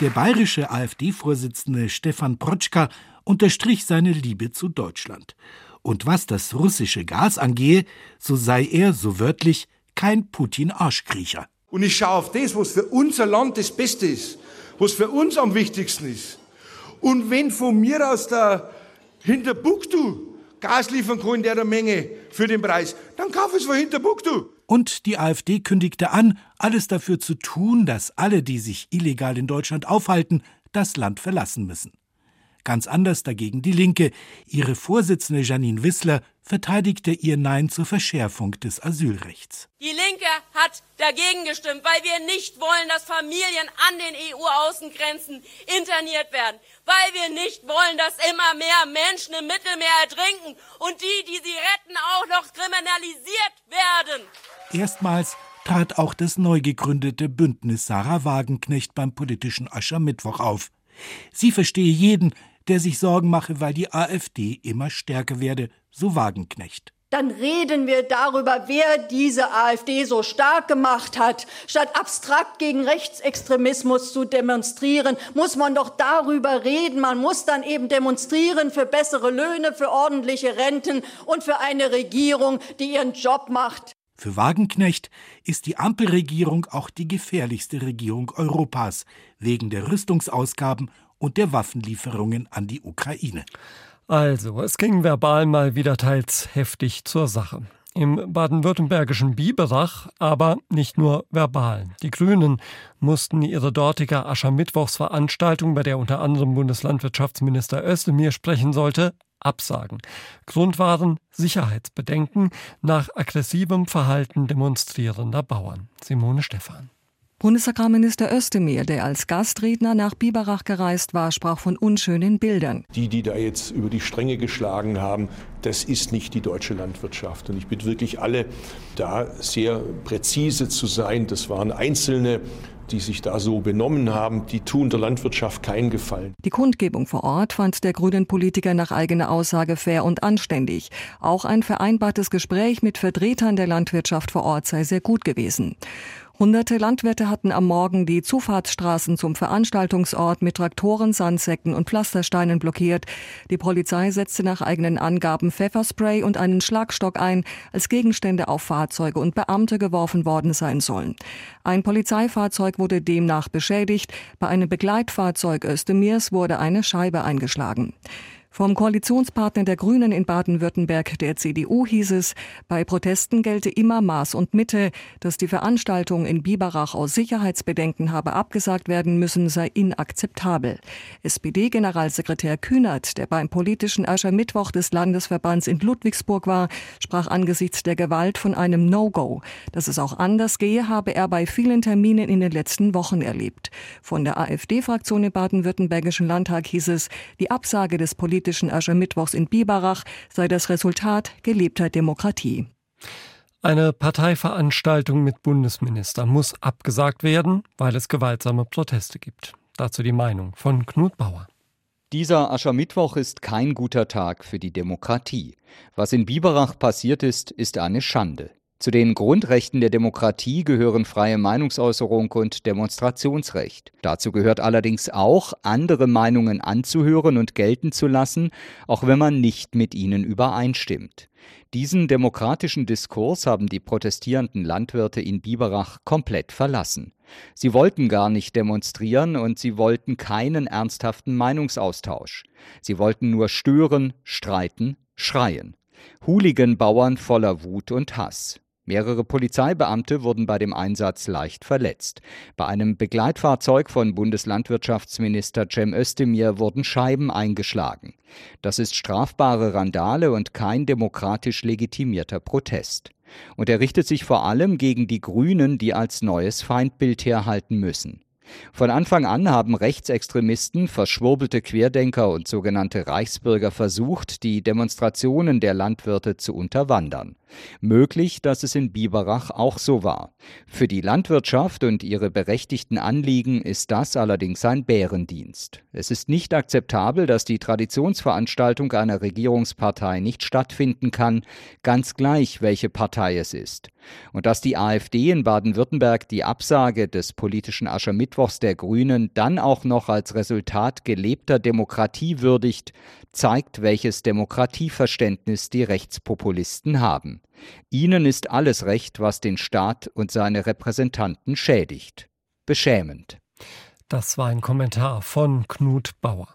Der 0.00 0.10
bayerische 0.10 0.70
AfD-Vorsitzende 0.70 1.88
Stefan 1.88 2.38
Protschka 2.38 2.88
unterstrich 3.24 3.84
seine 3.84 4.12
Liebe 4.12 4.52
zu 4.52 4.68
Deutschland. 4.68 5.34
Und 5.82 6.06
was 6.06 6.26
das 6.26 6.54
russische 6.54 7.04
Gas 7.04 7.38
angehe, 7.38 7.84
so 8.18 8.36
sei 8.36 8.64
er, 8.64 8.92
so 8.92 9.18
wörtlich, 9.18 9.68
kein 9.94 10.30
Putin-Arschkriecher. 10.30 11.46
Und 11.70 11.82
ich 11.82 11.96
schaue 11.96 12.16
auf 12.16 12.32
das, 12.32 12.54
was 12.54 12.72
für 12.72 12.84
unser 12.84 13.26
Land 13.26 13.58
das 13.58 13.70
Beste 13.70 14.06
ist, 14.06 14.38
was 14.78 14.92
für 14.92 15.08
uns 15.08 15.38
am 15.38 15.54
wichtigsten 15.54 16.12
ist. 16.12 16.38
Und 17.00 17.30
wenn 17.30 17.50
von 17.50 17.80
mir 17.80 18.08
aus 18.08 18.28
der 18.28 18.70
Hinterbuktu 19.24 20.31
Gas 20.62 20.90
liefern 20.90 21.20
kann 21.20 21.34
in 21.34 21.42
der 21.42 21.64
Menge 21.64 22.08
für 22.30 22.46
den 22.46 22.62
Preis, 22.62 22.94
dann 23.16 23.32
kauf 23.32 23.52
es 23.52 23.64
von 23.64 23.76
Hinterbuktu. 23.76 24.46
Und 24.66 25.06
die 25.06 25.18
AfD 25.18 25.58
kündigte 25.58 26.12
an, 26.12 26.38
alles 26.56 26.86
dafür 26.86 27.18
zu 27.18 27.34
tun, 27.34 27.84
dass 27.84 28.16
alle, 28.16 28.42
die 28.42 28.58
sich 28.58 28.86
illegal 28.90 29.36
in 29.36 29.48
Deutschland 29.48 29.86
aufhalten, 29.86 30.42
das 30.72 30.96
Land 30.96 31.20
verlassen 31.20 31.66
müssen. 31.66 31.92
Ganz 32.64 32.86
anders 32.86 33.22
dagegen 33.22 33.62
die 33.62 33.72
Linke. 33.72 34.12
Ihre 34.46 34.74
Vorsitzende 34.74 35.42
Janine 35.42 35.82
Wissler 35.82 36.22
verteidigte 36.42 37.12
ihr 37.12 37.36
Nein 37.36 37.68
zur 37.68 37.86
Verschärfung 37.86 38.52
des 38.52 38.82
Asylrechts. 38.82 39.68
Die 39.80 39.86
Linke 39.86 40.26
hat 40.54 40.82
dagegen 40.96 41.44
gestimmt, 41.44 41.82
weil 41.82 42.02
wir 42.04 42.26
nicht 42.26 42.60
wollen, 42.60 42.88
dass 42.88 43.04
Familien 43.04 43.68
an 43.88 43.98
den 43.98 44.34
EU-Außengrenzen 44.34 45.42
interniert 45.78 46.32
werden, 46.32 46.60
weil 46.84 47.14
wir 47.14 47.34
nicht 47.34 47.62
wollen, 47.64 47.98
dass 47.98 48.14
immer 48.30 48.54
mehr 48.54 48.86
Menschen 48.86 49.34
im 49.38 49.46
Mittelmeer 49.46 49.96
ertrinken 50.02 50.56
und 50.78 51.00
die, 51.00 51.24
die 51.26 51.40
sie 51.42 51.56
retten, 51.56 51.96
auch 52.14 52.26
noch 52.28 52.52
kriminalisiert 52.52 53.54
werden. 53.68 54.22
Erstmals 54.72 55.36
trat 55.64 55.98
auch 55.98 56.14
das 56.14 56.38
neu 56.38 56.60
gegründete 56.60 57.28
Bündnis 57.28 57.86
Sarah 57.86 58.24
Wagenknecht 58.24 58.94
beim 58.94 59.14
politischen 59.14 59.70
Aschermittwoch 59.70 60.40
auf. 60.40 60.70
Sie 61.32 61.52
verstehe 61.52 61.90
jeden, 61.90 62.34
der 62.68 62.80
sich 62.80 62.98
Sorgen 62.98 63.30
mache, 63.30 63.60
weil 63.60 63.74
die 63.74 63.92
AfD 63.92 64.60
immer 64.62 64.90
stärker 64.90 65.40
werde, 65.40 65.70
so 65.90 66.14
Wagenknecht 66.14 66.92
dann 67.12 67.30
reden 67.30 67.86
wir 67.86 68.04
darüber, 68.04 68.64
wer 68.68 68.96
diese 68.96 69.52
AfD 69.52 70.04
so 70.04 70.22
stark 70.22 70.66
gemacht 70.66 71.18
hat. 71.18 71.46
Statt 71.66 71.94
abstrakt 71.94 72.58
gegen 72.58 72.84
Rechtsextremismus 72.84 74.14
zu 74.14 74.24
demonstrieren, 74.24 75.18
muss 75.34 75.56
man 75.56 75.74
doch 75.74 75.90
darüber 75.90 76.64
reden. 76.64 77.00
Man 77.00 77.18
muss 77.18 77.44
dann 77.44 77.64
eben 77.64 77.90
demonstrieren 77.90 78.70
für 78.70 78.86
bessere 78.86 79.30
Löhne, 79.30 79.74
für 79.74 79.90
ordentliche 79.90 80.56
Renten 80.56 81.02
und 81.26 81.44
für 81.44 81.60
eine 81.60 81.92
Regierung, 81.92 82.60
die 82.78 82.94
ihren 82.94 83.12
Job 83.12 83.50
macht. 83.50 83.92
Für 84.16 84.36
Wagenknecht 84.36 85.10
ist 85.44 85.66
die 85.66 85.76
Ampelregierung 85.76 86.66
auch 86.70 86.88
die 86.88 87.08
gefährlichste 87.08 87.82
Regierung 87.82 88.32
Europas 88.36 89.04
wegen 89.38 89.68
der 89.68 89.90
Rüstungsausgaben 89.92 90.90
und 91.22 91.36
der 91.36 91.52
Waffenlieferungen 91.52 92.48
an 92.50 92.66
die 92.66 92.80
Ukraine. 92.82 93.44
Also, 94.08 94.60
es 94.60 94.76
ging 94.76 95.04
verbal 95.04 95.46
mal 95.46 95.76
wieder 95.76 95.96
teils 95.96 96.48
heftig 96.54 97.04
zur 97.04 97.28
Sache. 97.28 97.62
Im 97.94 98.32
baden-württembergischen 98.32 99.36
Biberach 99.36 100.08
aber 100.18 100.56
nicht 100.68 100.98
nur 100.98 101.24
verbal. 101.30 101.86
Die 102.02 102.10
Grünen 102.10 102.60
mussten 102.98 103.42
ihre 103.42 103.72
dortige 103.72 104.26
Aschermittwochsveranstaltung, 104.26 105.74
bei 105.74 105.84
der 105.84 105.98
unter 105.98 106.20
anderem 106.20 106.54
Bundeslandwirtschaftsminister 106.54 107.86
Özdemir 107.86 108.32
sprechen 108.32 108.72
sollte, 108.72 109.14
absagen. 109.38 109.98
Grund 110.46 110.80
waren 110.80 111.20
Sicherheitsbedenken 111.30 112.50
nach 112.80 113.10
aggressivem 113.14 113.86
Verhalten 113.86 114.48
demonstrierender 114.48 115.44
Bauern. 115.44 115.88
Simone 116.02 116.42
Stephan. 116.42 116.90
Bundesagrarminister 117.42 118.32
Özdemir, 118.32 118.84
der 118.84 119.02
als 119.02 119.26
Gastredner 119.26 119.96
nach 119.96 120.14
Biberach 120.14 120.62
gereist 120.62 121.12
war, 121.12 121.32
sprach 121.32 121.58
von 121.58 121.76
unschönen 121.76 122.38
Bildern. 122.38 122.84
Die, 122.94 123.08
die 123.08 123.24
da 123.24 123.34
jetzt 123.34 123.72
über 123.72 123.90
die 123.90 123.98
Stränge 123.98 124.36
geschlagen 124.36 125.00
haben, 125.00 125.28
das 125.62 125.82
ist 125.82 126.12
nicht 126.12 126.34
die 126.34 126.40
deutsche 126.40 126.74
Landwirtschaft. 126.74 127.50
Und 127.50 127.56
ich 127.56 127.66
bitte 127.66 127.84
wirklich 127.84 128.20
alle, 128.20 128.46
da 128.94 129.26
sehr 129.40 129.80
präzise 130.04 130.68
zu 130.68 130.86
sein. 130.86 131.26
Das 131.26 131.50
waren 131.50 131.72
einzelne 131.72 132.40
die 132.92 133.00
sich 133.00 133.22
da 133.22 133.40
so 133.40 133.60
benommen 133.60 134.12
haben, 134.14 134.46
die 134.46 134.60
tun 134.60 134.90
der 134.90 135.00
Landwirtschaft 135.00 135.62
keinen 135.62 135.90
Gefallen. 135.90 136.34
Die 136.44 136.50
Kundgebung 136.50 137.06
vor 137.06 137.24
Ort 137.24 137.54
fand 137.54 137.84
der 137.84 137.92
grünen 137.92 138.26
Politiker 138.26 138.74
nach 138.74 138.92
eigener 138.92 139.30
Aussage 139.30 139.76
fair 139.76 140.04
und 140.04 140.22
anständig. 140.22 140.90
Auch 141.20 141.44
ein 141.44 141.62
vereinbartes 141.62 142.30
Gespräch 142.30 142.82
mit 142.82 142.98
Vertretern 142.98 143.56
der 143.56 143.66
Landwirtschaft 143.66 144.30
vor 144.30 144.44
Ort 144.44 144.66
sei 144.66 144.84
sehr 144.84 145.00
gut 145.00 145.24
gewesen. 145.24 145.76
Hunderte 146.42 146.76
Landwirte 146.76 147.30
hatten 147.30 147.52
am 147.52 147.66
Morgen 147.66 148.04
die 148.04 148.20
Zufahrtsstraßen 148.20 149.16
zum 149.16 149.36
Veranstaltungsort 149.36 150.42
mit 150.42 150.56
Traktoren, 150.56 151.12
Sandsäcken 151.12 151.72
und 151.72 151.88
Pflastersteinen 151.88 152.58
blockiert. 152.58 153.06
Die 153.48 153.58
Polizei 153.58 154.10
setzte 154.10 154.42
nach 154.42 154.60
eigenen 154.60 154.98
Angaben 154.98 155.52
Pfefferspray 155.52 156.24
und 156.24 156.36
einen 156.36 156.60
Schlagstock 156.60 157.20
ein, 157.20 157.44
als 157.72 157.88
Gegenstände 157.88 158.48
auf 158.48 158.62
Fahrzeuge 158.62 159.20
und 159.20 159.36
Beamte 159.36 159.78
geworfen 159.78 160.24
worden 160.24 160.52
sein 160.52 160.80
sollen. 160.80 161.14
Ein 161.62 161.84
Polizeifahrzeug 161.84 162.80
wurde 162.80 163.00
demnach 163.00 163.48
beschädigt. 163.48 164.12
Bei 164.40 164.48
einem 164.48 164.68
Begleitfahrzeug 164.68 165.64
Östemirs 165.64 166.32
wurde 166.32 166.58
eine 166.58 166.82
Scheibe 166.82 167.22
eingeschlagen. 167.22 167.94
Vom 168.54 168.74
Koalitionspartner 168.74 169.64
der 169.64 169.76
Grünen 169.76 170.12
in 170.12 170.26
Baden-Württemberg, 170.26 171.18
der 171.20 171.36
CDU, 171.36 171.86
hieß 171.86 172.10
es, 172.10 172.34
bei 172.68 172.84
Protesten 172.84 173.40
gelte 173.42 173.70
immer 173.70 174.02
Maß 174.02 174.34
und 174.34 174.52
Mitte. 174.52 174.90
Dass 175.20 175.38
die 175.38 175.48
Veranstaltung 175.48 176.26
in 176.26 176.42
Biberach 176.42 176.94
aus 176.94 177.14
Sicherheitsbedenken 177.14 178.12
habe 178.12 178.34
abgesagt 178.34 178.88
werden 178.90 179.18
müssen, 179.18 179.48
sei 179.48 179.70
inakzeptabel. 179.72 180.78
SPD-Generalsekretär 181.22 182.58
Kühnert, 182.58 183.16
der 183.16 183.26
beim 183.26 183.48
politischen 183.48 184.06
Aschermittwoch 184.06 184.70
des 184.70 184.92
Landesverbands 184.92 185.66
in 185.66 185.78
Ludwigsburg 185.78 186.46
war, 186.46 186.68
sprach 187.00 187.28
angesichts 187.28 187.82
der 187.82 187.96
Gewalt 187.96 188.36
von 188.36 188.54
einem 188.54 188.84
No-Go. 188.84 189.40
Dass 189.72 189.88
es 189.88 189.98
auch 189.98 190.18
anders 190.18 190.58
gehe, 190.58 190.90
habe 190.90 191.14
er 191.14 191.26
bei 191.26 191.46
vielen 191.46 191.80
Terminen 191.80 192.28
in 192.28 192.40
den 192.40 192.52
letzten 192.52 192.92
Wochen 192.92 193.22
erlebt. 193.22 193.70
Von 194.02 194.24
der 194.24 194.36
AfD-Fraktion 194.36 195.24
im 195.24 195.32
baden-württembergischen 195.32 196.26
Landtag 196.26 196.66
hieß 196.66 196.88
es, 196.88 197.08
die 197.40 197.50
Absage 197.50 197.96
des 197.96 198.14
politischen 198.14 198.41
politischen 198.42 198.72
Aschermittwochs 198.72 199.34
in 199.34 199.46
Biberach 199.46 200.02
sei 200.28 200.48
das 200.48 200.68
Resultat 200.68 201.30
gelebter 201.44 201.90
Demokratie. 201.90 202.66
Eine 203.62 203.92
Parteiveranstaltung 203.92 205.22
mit 205.22 205.44
Bundesminister 205.44 206.26
muss 206.26 206.60
abgesagt 206.60 207.22
werden, 207.22 207.62
weil 207.78 207.94
es 207.94 208.08
gewaltsame 208.08 208.64
Proteste 208.64 209.20
gibt. 209.20 209.52
Dazu 209.76 210.02
die 210.02 210.10
Meinung 210.10 210.54
von 210.56 210.86
Knut 210.86 211.16
Bauer. 211.16 211.46
Dieser 212.12 212.50
Aschermittwoch 212.50 213.16
ist 213.16 213.42
kein 213.42 213.74
guter 213.74 214.08
Tag 214.08 214.44
für 214.44 214.58
die 214.58 214.72
Demokratie. 214.72 215.54
Was 215.94 216.12
in 216.12 216.26
Biberach 216.26 216.76
passiert 216.76 217.22
ist, 217.22 217.52
ist 217.52 217.78
eine 217.78 218.02
Schande. 218.02 218.50
Zu 218.82 218.90
den 218.90 219.14
Grundrechten 219.14 219.80
der 219.80 219.90
Demokratie 219.90 220.64
gehören 220.64 221.04
freie 221.04 221.38
Meinungsäußerung 221.38 222.32
und 222.32 222.66
Demonstrationsrecht. 222.66 223.92
Dazu 224.02 224.32
gehört 224.32 224.58
allerdings 224.58 225.08
auch, 225.08 225.52
andere 225.62 226.08
Meinungen 226.08 226.60
anzuhören 226.60 227.36
und 227.36 227.54
gelten 227.54 227.92
zu 227.92 228.08
lassen, 228.08 228.50
auch 228.88 229.06
wenn 229.06 229.20
man 229.20 229.40
nicht 229.40 229.76
mit 229.76 229.94
ihnen 229.94 230.24
übereinstimmt. 230.24 231.28
Diesen 231.74 232.08
demokratischen 232.08 232.84
Diskurs 232.84 233.46
haben 233.46 233.68
die 233.68 233.78
protestierenden 233.78 234.64
Landwirte 234.64 235.20
in 235.20 235.40
Biberach 235.40 235.98
komplett 236.04 236.50
verlassen. 236.50 237.12
Sie 237.54 237.72
wollten 237.72 238.08
gar 238.08 238.30
nicht 238.30 238.56
demonstrieren 238.56 239.36
und 239.36 239.60
sie 239.60 239.76
wollten 239.76 240.16
keinen 240.16 240.66
ernsthaften 240.66 241.36
Meinungsaustausch. 241.36 242.42
Sie 242.80 242.98
wollten 242.98 243.30
nur 243.30 243.48
stören, 243.48 244.12
streiten, 244.24 244.96
schreien. 245.14 245.76
Hooligan-Bauern 246.26 247.16
voller 247.16 247.62
Wut 247.62 247.92
und 247.92 248.16
Hass. 248.16 248.58
Mehrere 248.84 249.22
Polizeibeamte 249.22 250.24
wurden 250.24 250.46
bei 250.46 250.58
dem 250.58 250.74
Einsatz 250.74 251.28
leicht 251.28 251.64
verletzt. 251.64 252.20
Bei 252.56 252.66
einem 252.66 252.96
Begleitfahrzeug 252.96 253.88
von 253.90 254.16
Bundeslandwirtschaftsminister 254.16 255.66
Cem 255.70 255.94
Özdemir 255.94 256.58
wurden 256.58 256.82
Scheiben 256.82 257.30
eingeschlagen. 257.30 258.14
Das 258.60 258.80
ist 258.80 258.96
strafbare 258.96 259.72
Randale 259.72 260.32
und 260.32 260.52
kein 260.52 260.84
demokratisch 260.84 261.62
legitimierter 261.62 262.40
Protest. 262.40 263.10
Und 263.56 263.68
er 263.68 263.78
richtet 263.78 264.08
sich 264.08 264.24
vor 264.24 264.44
allem 264.44 264.78
gegen 264.78 265.06
die 265.06 265.20
Grünen, 265.20 265.78
die 265.78 265.94
als 265.94 266.20
neues 266.22 266.62
Feindbild 266.62 267.24
herhalten 267.24 267.78
müssen. 267.78 268.22
Von 268.72 268.90
Anfang 268.90 269.24
an 269.24 269.48
haben 269.48 269.74
Rechtsextremisten, 269.74 270.88
verschwurbelte 270.88 271.62
Querdenker 271.62 272.28
und 272.30 272.48
sogenannte 272.48 273.06
Reichsbürger 273.06 273.70
versucht, 273.70 274.42
die 274.42 274.62
Demonstrationen 274.62 275.60
der 275.60 275.74
Landwirte 275.74 276.36
zu 276.36 276.54
unterwandern. 276.54 277.36
Möglich, 277.80 278.42
dass 278.42 278.62
es 278.62 278.74
in 278.74 278.92
Biberach 278.92 279.50
auch 279.50 279.78
so 279.78 280.02
war. 280.02 280.34
Für 280.66 280.88
die 280.88 281.00
Landwirtschaft 281.00 281.84
und 281.84 282.02
ihre 282.02 282.30
berechtigten 282.30 282.98
Anliegen 282.98 283.62
ist 283.62 283.90
das 283.90 284.16
allerdings 284.16 284.64
ein 284.64 284.84
Bärendienst. 284.84 285.82
Es 285.92 286.10
ist 286.10 286.28
nicht 286.28 286.54
akzeptabel, 286.54 287.26
dass 287.26 287.44
die 287.44 287.58
Traditionsveranstaltung 287.58 288.92
einer 288.92 289.20
Regierungspartei 289.20 290.20
nicht 290.20 290.42
stattfinden 290.42 291.10
kann, 291.10 291.44
ganz 291.82 292.14
gleich, 292.14 292.62
welche 292.62 292.88
Partei 292.88 293.36
es 293.36 293.54
ist. 293.54 293.88
Und 294.32 294.46
dass 294.46 294.60
die 294.60 294.76
AfD 294.76 295.30
in 295.30 295.44
Baden-Württemberg 295.44 296.28
die 296.28 296.44
Absage 296.44 297.08
des 297.08 297.32
politischen 297.32 297.86
Aschermittwochs 297.86 298.58
der 298.58 298.74
Grünen 298.74 299.30
dann 299.34 299.58
auch 299.58 299.84
noch 299.84 300.08
als 300.08 300.34
Resultat 300.34 301.04
gelebter 301.04 301.58
Demokratie 301.58 302.40
würdigt, 302.40 302.92
zeigt, 303.32 303.82
welches 303.82 304.22
Demokratieverständnis 304.22 305.70
die 305.70 305.84
Rechtspopulisten 305.84 307.00
haben. 307.00 307.41
Ihnen 307.90 308.26
ist 308.26 308.50
alles 308.50 308.84
recht, 308.84 309.20
was 309.20 309.40
den 309.40 309.56
Staat 309.56 310.08
und 310.08 310.30
seine 310.30 310.66
Repräsentanten 310.66 311.56
schädigt. 311.56 312.28
Beschämend. 312.66 313.38
Das 314.08 314.36
war 314.38 314.48
ein 314.48 314.60
Kommentar 314.60 315.22
von 315.22 315.66
Knut 315.68 316.20
Bauer. 316.20 316.48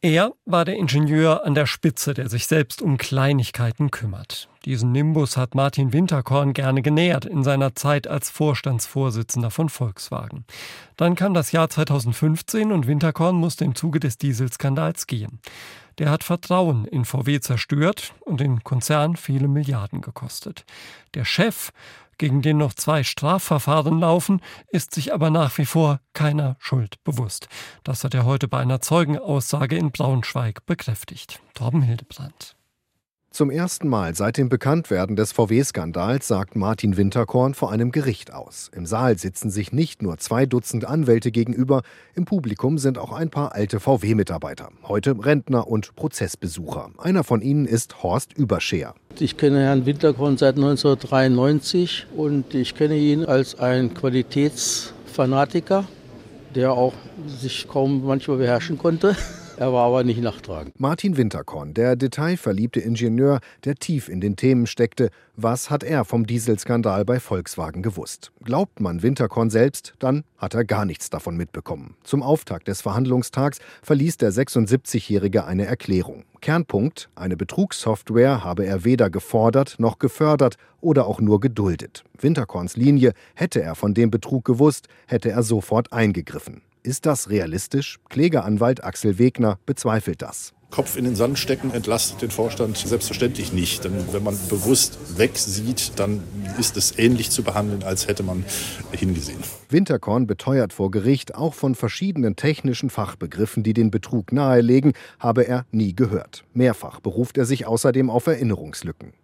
Er 0.00 0.32
war 0.44 0.64
der 0.64 0.76
Ingenieur 0.76 1.44
an 1.44 1.56
der 1.56 1.66
Spitze, 1.66 2.14
der 2.14 2.28
sich 2.28 2.46
selbst 2.46 2.82
um 2.82 2.98
Kleinigkeiten 2.98 3.90
kümmert. 3.90 4.48
Diesen 4.64 4.92
Nimbus 4.92 5.36
hat 5.36 5.56
Martin 5.56 5.92
Winterkorn 5.92 6.52
gerne 6.52 6.82
genähert 6.82 7.24
in 7.24 7.42
seiner 7.42 7.74
Zeit 7.74 8.06
als 8.06 8.30
Vorstandsvorsitzender 8.30 9.50
von 9.50 9.68
Volkswagen. 9.68 10.44
Dann 10.96 11.16
kam 11.16 11.34
das 11.34 11.50
Jahr 11.50 11.68
2015 11.68 12.70
und 12.70 12.86
Winterkorn 12.86 13.34
musste 13.34 13.64
im 13.64 13.74
Zuge 13.74 13.98
des 13.98 14.18
Dieselskandals 14.18 15.08
gehen. 15.08 15.40
Der 15.98 16.10
hat 16.10 16.22
Vertrauen 16.22 16.84
in 16.84 17.04
VW 17.04 17.40
zerstört 17.40 18.14
und 18.20 18.38
den 18.38 18.62
Konzern 18.62 19.16
viele 19.16 19.48
Milliarden 19.48 20.00
gekostet. 20.00 20.64
Der 21.14 21.24
Chef 21.24 21.72
gegen 22.18 22.42
den 22.42 22.58
noch 22.58 22.74
zwei 22.74 23.02
Strafverfahren 23.02 24.00
laufen, 24.00 24.40
ist 24.68 24.94
sich 24.94 25.14
aber 25.14 25.30
nach 25.30 25.56
wie 25.58 25.64
vor 25.64 26.00
keiner 26.12 26.56
Schuld 26.58 27.02
bewusst. 27.04 27.48
Das 27.84 28.04
hat 28.04 28.14
er 28.14 28.24
heute 28.24 28.48
bei 28.48 28.58
einer 28.58 28.80
Zeugenaussage 28.80 29.76
in 29.76 29.92
Braunschweig 29.92 30.66
bekräftigt. 30.66 31.40
Torben 31.54 31.82
Hildebrand. 31.82 32.57
Zum 33.30 33.50
ersten 33.50 33.88
Mal 33.88 34.14
seit 34.14 34.38
dem 34.38 34.48
Bekanntwerden 34.48 35.14
des 35.14 35.32
VW-Skandals 35.32 36.26
sagt 36.26 36.56
Martin 36.56 36.96
Winterkorn 36.96 37.52
vor 37.52 37.70
einem 37.70 37.92
Gericht 37.92 38.32
aus. 38.32 38.70
Im 38.74 38.86
Saal 38.86 39.18
sitzen 39.18 39.50
sich 39.50 39.70
nicht 39.70 40.00
nur 40.02 40.16
zwei 40.16 40.46
Dutzend 40.46 40.86
Anwälte 40.86 41.30
gegenüber, 41.30 41.82
im 42.14 42.24
Publikum 42.24 42.78
sind 42.78 42.96
auch 42.96 43.12
ein 43.12 43.28
paar 43.28 43.54
alte 43.54 43.80
VW-Mitarbeiter, 43.80 44.70
heute 44.82 45.14
Rentner 45.22 45.68
und 45.68 45.94
Prozessbesucher. 45.94 46.88
Einer 46.96 47.22
von 47.22 47.42
ihnen 47.42 47.66
ist 47.66 48.02
Horst 48.02 48.32
Überscheer. 48.32 48.94
Ich 49.18 49.36
kenne 49.36 49.60
Herrn 49.60 49.84
Winterkorn 49.84 50.38
seit 50.38 50.56
1993 50.56 52.06
und 52.16 52.54
ich 52.54 52.74
kenne 52.74 52.96
ihn 52.96 53.26
als 53.26 53.58
ein 53.58 53.92
Qualitätsfanatiker, 53.92 55.86
der 56.54 56.72
auch 56.72 56.94
sich 57.26 57.68
kaum 57.68 58.06
manchmal 58.06 58.38
beherrschen 58.38 58.78
konnte. 58.78 59.14
Er 59.58 59.72
war 59.72 59.86
aber 59.88 60.04
nicht 60.04 60.20
nachtragend. 60.20 60.78
Martin 60.78 61.16
Winterkorn, 61.16 61.74
der 61.74 61.96
detailverliebte 61.96 62.78
Ingenieur, 62.78 63.40
der 63.64 63.74
tief 63.74 64.08
in 64.08 64.20
den 64.20 64.36
Themen 64.36 64.68
steckte. 64.68 65.10
Was 65.34 65.68
hat 65.68 65.82
er 65.82 66.04
vom 66.04 66.28
Dieselskandal 66.28 67.04
bei 67.04 67.18
Volkswagen 67.18 67.82
gewusst? 67.82 68.30
Glaubt 68.44 68.78
man 68.78 69.02
Winterkorn 69.02 69.50
selbst, 69.50 69.94
dann 69.98 70.22
hat 70.36 70.54
er 70.54 70.64
gar 70.64 70.84
nichts 70.84 71.10
davon 71.10 71.36
mitbekommen. 71.36 71.96
Zum 72.04 72.22
Auftakt 72.22 72.68
des 72.68 72.82
Verhandlungstags 72.82 73.58
verließ 73.82 74.18
der 74.18 74.30
76-Jährige 74.30 75.44
eine 75.44 75.66
Erklärung. 75.66 76.22
Kernpunkt, 76.40 77.08
eine 77.16 77.36
Betrugssoftware 77.36 78.44
habe 78.44 78.64
er 78.64 78.84
weder 78.84 79.10
gefordert 79.10 79.74
noch 79.80 79.98
gefördert 79.98 80.54
oder 80.80 81.08
auch 81.08 81.20
nur 81.20 81.40
geduldet. 81.40 82.04
Winterkorns 82.16 82.76
Linie, 82.76 83.12
hätte 83.34 83.60
er 83.60 83.74
von 83.74 83.92
dem 83.92 84.12
Betrug 84.12 84.44
gewusst, 84.44 84.86
hätte 85.08 85.32
er 85.32 85.42
sofort 85.42 85.92
eingegriffen. 85.92 86.62
Ist 86.82 87.06
das 87.06 87.30
realistisch? 87.30 87.98
Klägeranwalt 88.08 88.84
Axel 88.84 89.18
Wegner 89.18 89.58
bezweifelt 89.66 90.22
das. 90.22 90.52
Kopf 90.70 90.98
in 90.98 91.04
den 91.04 91.16
Sand 91.16 91.38
stecken 91.38 91.70
entlastet 91.70 92.20
den 92.20 92.30
Vorstand 92.30 92.76
selbstverständlich 92.76 93.52
nicht. 93.52 93.84
Denn 93.84 93.92
wenn 94.12 94.22
man 94.22 94.36
bewusst 94.50 94.98
wegsieht, 95.16 95.92
dann 95.96 96.22
ist 96.58 96.76
es 96.76 96.98
ähnlich 96.98 97.30
zu 97.30 97.42
behandeln, 97.42 97.82
als 97.82 98.06
hätte 98.06 98.22
man 98.22 98.44
hingesehen. 98.92 99.38
Winterkorn 99.70 100.26
beteuert 100.26 100.74
vor 100.74 100.90
Gericht, 100.90 101.34
auch 101.34 101.54
von 101.54 101.74
verschiedenen 101.74 102.36
technischen 102.36 102.90
Fachbegriffen, 102.90 103.62
die 103.62 103.72
den 103.72 103.90
Betrug 103.90 104.30
nahelegen, 104.30 104.92
habe 105.18 105.46
er 105.46 105.64
nie 105.70 105.94
gehört. 105.94 106.44
Mehrfach 106.52 107.00
beruft 107.00 107.38
er 107.38 107.46
sich 107.46 107.66
außerdem 107.66 108.10
auf 108.10 108.26
Erinnerungslücken. 108.26 109.14